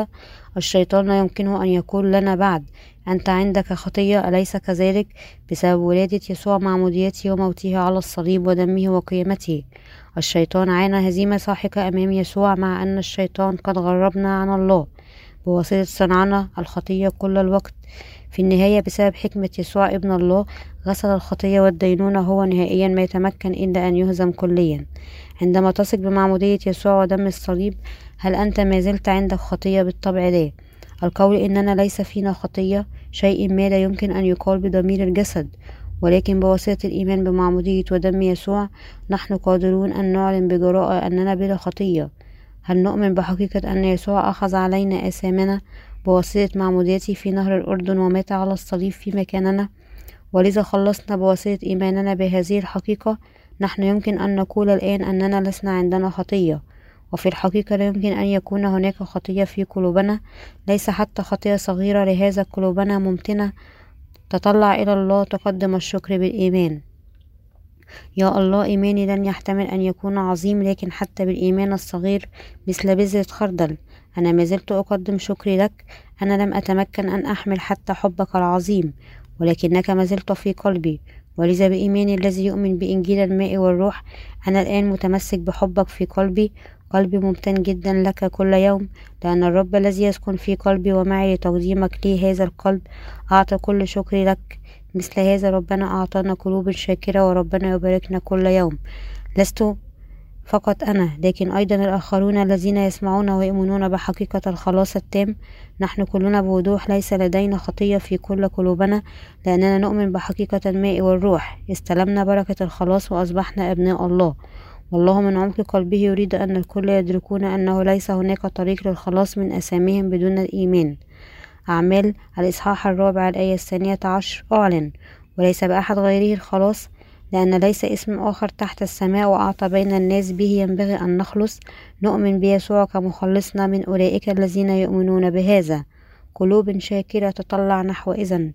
الشيطان 0.56 1.06
لا 1.06 1.18
يمكنه 1.18 1.62
أن 1.62 1.68
يقول 1.68 2.12
لنا 2.12 2.34
بعد. 2.34 2.64
أنت 3.08 3.28
عندك 3.28 3.72
خطية 3.72 4.28
أليس 4.28 4.56
كذلك؟ 4.56 5.06
بسبب 5.50 5.80
ولادة 5.80 6.20
يسوع 6.30 6.58
معموديته 6.58 7.32
وموته 7.32 7.76
على 7.76 7.98
الصليب 7.98 8.46
ودمه 8.46 8.88
وقيامته. 8.88 9.62
الشيطان 10.18 10.70
عانى 10.70 11.08
هزيمة 11.08 11.36
ساحقة 11.36 11.88
أمام 11.88 12.12
يسوع 12.12 12.54
مع 12.54 12.82
أن 12.82 12.98
الشيطان 12.98 13.56
قد 13.56 13.78
غربنا 13.78 14.40
عن 14.40 14.60
الله. 14.60 14.86
بواسطة 15.46 15.82
صنعنا 15.82 16.48
الخطية 16.58 17.08
كل 17.08 17.38
الوقت. 17.38 17.74
في 18.32 18.42
النهاية 18.42 18.80
بسبب 18.80 19.14
حكمة 19.14 19.50
يسوع 19.58 19.94
ابن 19.94 20.12
الله 20.12 20.46
غسل 20.86 21.08
الخطية 21.08 21.60
والدينونة 21.60 22.20
هو 22.20 22.44
نهائيا 22.44 22.88
ما 22.88 23.02
يتمكن 23.02 23.50
إلا 23.50 23.88
أن 23.88 23.96
يهزم 23.96 24.30
كليا. 24.30 24.86
عندما 25.42 25.70
تثق 25.70 25.98
بمعمودية 25.98 26.58
يسوع 26.66 27.02
ودم 27.02 27.26
الصليب 27.26 27.74
هل 28.18 28.34
أنت 28.34 28.60
ما 28.60 28.80
زلت 28.80 29.08
عندك 29.08 29.36
خطية 29.36 29.82
بالطبع 29.82 30.28
لا 30.28 30.52
القول 31.02 31.36
إننا 31.36 31.74
ليس 31.74 32.00
فينا 32.00 32.32
خطية 32.32 32.86
شيء 33.10 33.52
ما 33.52 33.68
لا 33.68 33.82
يمكن 33.82 34.10
أن 34.10 34.24
يقال 34.24 34.58
بضمير 34.58 35.04
الجسد. 35.04 35.48
ولكن 36.02 36.40
بواسطة 36.40 36.86
الإيمان 36.86 37.24
بمعمودية 37.24 37.84
ودم 37.92 38.22
يسوع 38.22 38.68
نحن 39.10 39.36
قادرون 39.36 39.92
أن 39.92 40.12
نعلن 40.12 40.48
بجراءة 40.48 41.06
أننا 41.06 41.34
بلا 41.34 41.56
خطية. 41.56 42.10
هل 42.62 42.82
نؤمن 42.82 43.14
بحقيقة 43.14 43.72
أن 43.72 43.84
يسوع 43.84 44.30
أخذ 44.30 44.54
علينا 44.54 45.08
آثامنا؟ 45.08 45.60
بواسطة 46.04 46.48
معموديته 46.54 47.14
في 47.14 47.30
نهر 47.30 47.56
الأردن 47.56 47.98
ومات 47.98 48.32
على 48.32 48.52
الصليب 48.52 48.92
في 48.92 49.10
مكاننا. 49.16 49.68
ولذا 50.32 50.62
خلصنا 50.62 51.16
بواسطة 51.16 51.58
إيماننا 51.62 52.14
بهذه 52.14 52.58
الحقيقة. 52.58 53.18
نحن 53.60 53.82
يمكن 53.82 54.18
أن 54.18 54.36
نقول 54.36 54.70
الآن 54.70 55.02
أننا 55.04 55.48
لسنا 55.48 55.70
عندنا 55.70 56.10
خطية 56.10 56.62
وفي 57.12 57.28
الحقيقة 57.28 57.76
لا 57.76 57.86
يمكن 57.86 58.12
أن 58.12 58.24
يكون 58.24 58.64
هناك 58.64 58.94
خطية 58.94 59.44
في 59.44 59.64
قلوبنا. 59.64 60.20
ليس 60.68 60.90
حتى 60.90 61.22
خطية 61.22 61.56
صغيرة 61.56 62.04
لهذا 62.04 62.42
قلوبنا 62.42 62.98
ممتنة. 62.98 63.52
تطلع 64.30 64.74
إلى 64.74 64.92
الله 64.92 65.24
تقدم 65.24 65.74
الشكر 65.74 66.18
بالإيمان. 66.18 66.80
يا 68.16 68.38
الله 68.38 68.62
إيماني 68.62 69.06
لن 69.06 69.24
يحتمل 69.24 69.66
أن 69.66 69.82
يكون 69.82 70.18
عظيم 70.18 70.62
لكن 70.62 70.92
حتى 70.92 71.24
بالإيمان 71.24 71.72
الصغير 71.72 72.28
مثل 72.68 72.96
بذرة 72.96 73.26
خردل. 73.30 73.76
أنا 74.18 74.32
ما 74.32 74.44
زلت 74.44 74.72
أقدم 74.72 75.18
شكري 75.18 75.56
لك. 75.56 75.84
أنا 76.22 76.42
لم 76.42 76.54
أتمكن 76.54 77.08
أن 77.08 77.26
أحمل 77.26 77.60
حتى 77.60 77.92
حبك 77.92 78.36
العظيم 78.36 78.92
ولكنك 79.40 79.90
ما 79.90 80.04
زلت 80.04 80.32
في 80.32 80.52
قلبي. 80.52 81.00
ولذا 81.36 81.68
بإيماني 81.68 82.14
الذي 82.14 82.46
يؤمن 82.46 82.78
بإنجيل 82.78 83.18
الماء 83.18 83.56
والروح 83.56 84.04
أنا 84.48 84.62
الآن 84.62 84.90
متمسك 84.90 85.38
بحبك 85.38 85.88
في 85.88 86.04
قلبي. 86.04 86.52
قلبي 86.90 87.18
ممتن 87.18 87.54
جدا 87.54 87.92
لك 87.92 88.24
كل 88.24 88.54
يوم 88.54 88.88
لأن 89.24 89.44
الرب 89.44 89.74
الذي 89.74 90.02
يسكن 90.04 90.36
في 90.36 90.54
قلبي 90.54 90.92
ومعي 90.92 91.34
لتقديمك 91.34 92.06
لي 92.06 92.30
هذا 92.30 92.44
القلب 92.44 92.80
أعطى 93.32 93.56
كل 93.56 93.88
شكري 93.88 94.24
لك. 94.24 94.58
مثل 94.94 95.20
هذا 95.20 95.50
ربنا 95.50 95.84
أعطانا 95.84 96.34
قلوب 96.34 96.70
شاكرة 96.70 97.28
وربنا 97.28 97.70
يباركنا 97.70 98.18
كل 98.18 98.46
يوم. 98.46 98.78
لست 99.38 99.74
فقط 100.44 100.84
أنا 100.84 101.10
لكن 101.22 101.52
أيضا 101.52 101.74
الآخرون 101.74 102.36
الذين 102.36 102.76
يسمعون 102.76 103.30
ويؤمنون 103.30 103.88
بحقيقة 103.88 104.40
الخلاص 104.46 104.96
التام. 104.96 105.36
نحن 105.80 106.04
كلنا 106.04 106.40
بوضوح 106.40 106.90
ليس 106.90 107.12
لدينا 107.12 107.56
خطية 107.56 107.98
في 107.98 108.16
كل 108.18 108.48
قلوبنا 108.48 109.02
لأننا 109.46 109.78
نؤمن 109.78 110.12
بحقيقة 110.12 110.60
الماء 110.66 111.00
والروح. 111.00 111.58
استلمنا 111.70 112.24
بركة 112.24 112.62
الخلاص 112.62 113.12
وأصبحنا 113.12 113.72
أبناء 113.72 114.06
الله. 114.06 114.34
والله 114.90 115.20
من 115.20 115.36
عمق 115.36 115.60
قلبه 115.60 115.98
يريد 115.98 116.34
أن 116.34 116.56
الكل 116.56 116.88
يدركون 116.88 117.44
أنه 117.44 117.82
ليس 117.82 118.10
هناك 118.10 118.46
طريق 118.46 118.88
للخلاص 118.88 119.38
من 119.38 119.52
أساميهم 119.52 120.10
بدون 120.10 120.38
الإيمان. 120.38 120.96
أعمال 121.68 122.14
الإصحاح 122.38 122.86
الرابع 122.86 123.28
الآية 123.28 123.54
الثانية 123.54 123.98
عشر 124.04 124.44
أعلن 124.52 124.92
وليس 125.38 125.64
بأحد 125.64 125.98
غيره 125.98 126.34
الخلاص 126.34 126.88
لأن 127.32 127.54
ليس 127.54 127.84
اسم 127.84 128.18
آخر 128.18 128.48
تحت 128.48 128.82
السماء 128.82 129.28
وأعطى 129.28 129.68
بين 129.68 129.92
الناس 129.92 130.32
به 130.32 130.44
ينبغي 130.44 130.94
أن 130.94 131.16
نخلص. 131.16 131.60
نؤمن 132.02 132.40
بيسوع 132.40 132.84
كمخلصنا 132.84 133.66
من 133.66 133.84
أولئك 133.84 134.28
الذين 134.28 134.70
يؤمنون 134.70 135.30
بهذا. 135.30 135.84
قلوب 136.34 136.78
شاكرة 136.78 137.30
تطلع 137.30 137.82
نحو 137.82 138.12
إذن. 138.12 138.52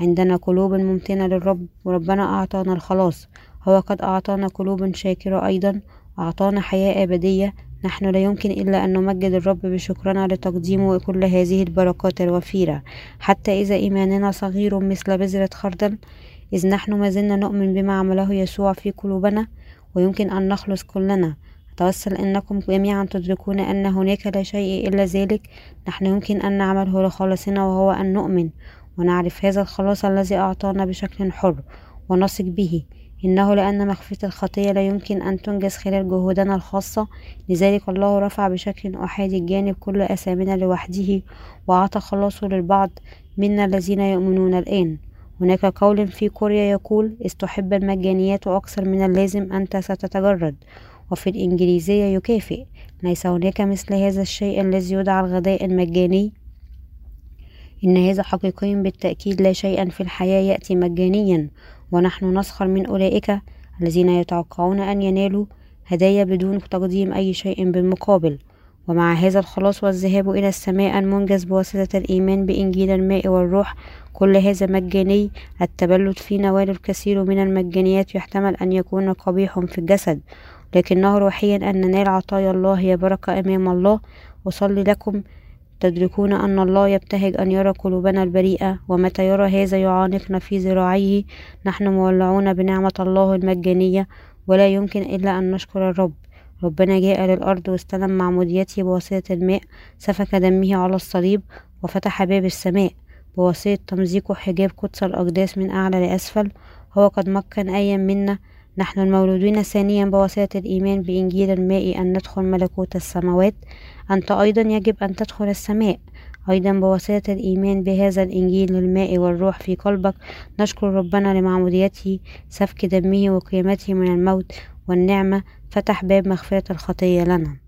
عندنا 0.00 0.36
قلوب 0.36 0.74
ممتنة 0.74 1.26
للرب 1.26 1.66
وربنا 1.84 2.22
أعطانا 2.22 2.72
الخلاص. 2.72 3.28
هو 3.68 3.80
قد 3.80 4.02
أعطانا 4.02 4.46
قلوب 4.46 4.94
شاكرة 4.94 5.46
أيضا. 5.46 5.80
أعطانا 6.18 6.60
حياة 6.60 7.04
أبدية. 7.04 7.54
نحن 7.84 8.06
لا 8.06 8.18
يمكن 8.18 8.50
إلا 8.50 8.84
أن 8.84 8.92
نمجد 8.92 9.32
الرب 9.32 9.60
بشكرنا 9.62 10.26
لتقديمه 10.26 10.98
كل 10.98 11.24
هذه 11.24 11.62
البركات 11.62 12.20
الوفيرة. 12.20 12.82
حتى 13.20 13.62
إذا 13.62 13.74
إيماننا 13.74 14.30
صغير 14.30 14.78
مثل 14.78 15.18
بذرة 15.18 15.50
خردل 15.54 15.98
إذ 16.52 16.68
نحن 16.68 16.92
ما 16.92 17.10
زلنا 17.10 17.36
نؤمن 17.36 17.74
بما 17.74 17.92
عمله 17.98 18.34
يسوع 18.34 18.72
في 18.72 18.90
قلوبنا 18.90 19.46
ويمكن 19.94 20.30
أن 20.30 20.48
نخلص 20.48 20.82
كلنا. 20.82 21.36
أتوسل 21.74 22.14
أنكم 22.14 22.58
جميعا 22.58 23.06
تدركون 23.10 23.60
أن 23.60 23.86
هناك 23.86 24.26
لا 24.26 24.42
شيء 24.42 24.88
إلا 24.88 25.04
ذلك. 25.04 25.40
نحن 25.88 26.06
يمكن 26.06 26.40
أن 26.40 26.58
نعمله 26.58 27.02
لخلاصنا 27.06 27.66
وهو 27.66 27.90
أن 27.90 28.12
نؤمن 28.12 28.50
ونعرف 28.98 29.44
هذا 29.44 29.60
الخلاص 29.60 30.04
الذي 30.04 30.36
أعطانا 30.36 30.84
بشكل 30.84 31.32
حر 31.32 31.56
ونثق 32.08 32.44
به. 32.44 32.84
إنه 33.24 33.54
لأن 33.54 33.86
مخفية 33.86 34.26
الخطية 34.26 34.72
لا 34.72 34.86
يمكن 34.86 35.22
أن 35.22 35.42
تنجز 35.42 35.76
خلال 35.76 36.08
جهودنا 36.08 36.54
الخاصة. 36.54 37.08
لذلك 37.48 37.88
الله 37.88 38.18
رفع 38.18 38.48
بشكل 38.48 38.94
أحادي 38.94 39.38
الجانب 39.38 39.74
كل 39.80 40.02
أثامنا 40.02 40.56
لوحده 40.56 41.22
وأعطى 41.66 42.00
خلاصه 42.00 42.46
للبعض 42.46 42.90
منا 43.38 43.64
الذين 43.64 44.00
يؤمنون 44.00 44.54
الآن. 44.54 44.98
هناك 45.42 45.64
قول 45.64 46.08
في 46.08 46.28
كوريا 46.28 46.70
يقول 46.70 47.16
استحب 47.26 47.72
المجانيات 47.72 48.46
أكثر 48.46 48.84
من 48.84 49.04
اللازم 49.04 49.52
أنت 49.52 49.76
ستتجرد. 49.76 50.56
وفي 51.10 51.30
الإنجليزية 51.30 52.04
يكافئ 52.04 52.64
ليس 53.02 53.26
هناك 53.26 53.60
مثل 53.60 53.94
هذا 53.94 54.22
الشيء 54.22 54.60
الذي 54.60 54.94
يدعى 54.94 55.20
الغذاء 55.20 55.64
المجاني. 55.64 56.32
إن 57.84 57.96
هذا 57.96 58.22
حقيقي 58.22 58.74
بالتأكيد 58.74 59.42
لا 59.42 59.52
شيئا 59.52 59.88
في 59.88 60.00
الحياة 60.00 60.40
يأتي 60.40 60.74
مجانيا. 60.74 61.50
ونحن 61.92 62.38
نسخر 62.38 62.68
من 62.68 62.86
أولئك 62.86 63.38
الذين 63.80 64.08
يتوقعون 64.08 64.80
أن 64.80 65.02
ينالوا 65.02 65.46
هدايا 65.86 66.24
بدون 66.24 66.58
تقديم 66.58 67.12
أي 67.12 67.32
شيء 67.32 67.70
بالمقابل. 67.70 68.38
ومع 68.88 69.12
هذا 69.12 69.38
الخلاص 69.38 69.84
والذهاب 69.84 70.30
إلى 70.30 70.48
السماء 70.48 70.98
المنجز 70.98 71.44
بواسطة 71.44 71.98
الإيمان 71.98 72.46
بإنجيل 72.46 72.90
الماء 72.90 73.28
والروح 73.28 73.74
كل 74.22 74.36
هذا 74.36 74.66
مجاني. 74.66 75.30
التبلد 75.62 76.18
في 76.18 76.38
نوال 76.38 76.70
الكثير 76.70 77.24
من 77.24 77.42
المجانيات 77.42 78.14
يحتمل 78.14 78.56
أن 78.56 78.72
يكون 78.72 79.12
قبيح 79.12 79.58
في 79.58 79.78
الجسد 79.78 80.20
لكنه 80.74 81.18
روحيا 81.18 81.56
أن 81.56 81.80
ننال 81.80 82.08
عطايا 82.08 82.50
الله 82.50 82.74
هي 82.74 82.96
بركة 82.96 83.38
أمام 83.38 83.68
الله. 83.68 84.00
أصلي 84.48 84.82
لكم 84.82 85.22
تدركون 85.80 86.32
أن 86.32 86.58
الله 86.58 86.88
يبتهج 86.88 87.40
أن 87.40 87.50
يرى 87.50 87.70
قلوبنا 87.70 88.22
البريئة 88.22 88.78
ومتى 88.88 89.28
يرى 89.28 89.62
هذا 89.62 89.78
يعانقنا 89.78 90.38
في 90.38 90.58
ذراعيه. 90.58 91.24
نحن 91.66 91.88
مولعون 91.88 92.52
بنعمة 92.54 92.98
الله 93.00 93.34
المجانية 93.34 94.08
ولا 94.46 94.68
يمكن 94.68 95.02
إلا 95.02 95.38
أن 95.38 95.50
نشكر 95.50 95.90
الرب. 95.90 96.14
ربنا 96.64 97.00
جاء 97.00 97.26
للأرض 97.26 97.68
واستلم 97.68 98.10
معموديته 98.10 98.82
بواسطة 98.82 99.32
الماء 99.32 99.60
سفك 99.98 100.34
دمه 100.34 100.76
على 100.76 100.94
الصليب 100.94 101.42
وفتح 101.82 102.24
باب 102.24 102.44
السماء. 102.44 102.92
بواسطة 103.36 103.78
تمزيق 103.86 104.32
حجاب 104.32 104.70
قدس 104.76 105.02
الأقداس 105.02 105.58
من 105.58 105.70
أعلى 105.70 106.06
لأسفل. 106.06 106.50
هو 106.92 107.08
قد 107.08 107.28
مكن 107.28 107.68
أيا 107.68 107.96
منا. 107.96 108.38
نحن 108.78 109.00
المولودين 109.00 109.62
ثانيا 109.62 110.04
بواسطة 110.04 110.58
الإيمان 110.58 111.02
بإنجيل 111.02 111.50
الماء 111.50 111.98
أن 111.98 112.10
ندخل 112.12 112.42
ملكوت 112.42 112.96
السماوات. 112.96 113.54
أنت 114.10 114.30
أيضا 114.30 114.60
يجب 114.60 114.96
أن 115.02 115.16
تدخل 115.16 115.48
السماء. 115.48 115.98
أيضا 116.50 116.72
بواسطة 116.72 117.32
الإيمان 117.32 117.82
بهذا 117.82 118.22
الإنجيل 118.22 118.72
للماء 118.72 119.18
والروح 119.18 119.60
في 119.60 119.74
قلبك. 119.74 120.14
نشكر 120.60 120.86
ربنا 120.86 121.34
لمعموديته 121.34 122.18
سفك 122.48 122.84
دمه 122.84 123.36
وقيامته 123.36 123.94
من 123.94 124.14
الموت 124.14 124.52
والنعمة. 124.88 125.42
فتح 125.70 126.04
باب 126.04 126.28
مغفرة 126.28 126.72
الخطية 126.72 127.24
لنا. 127.24 127.61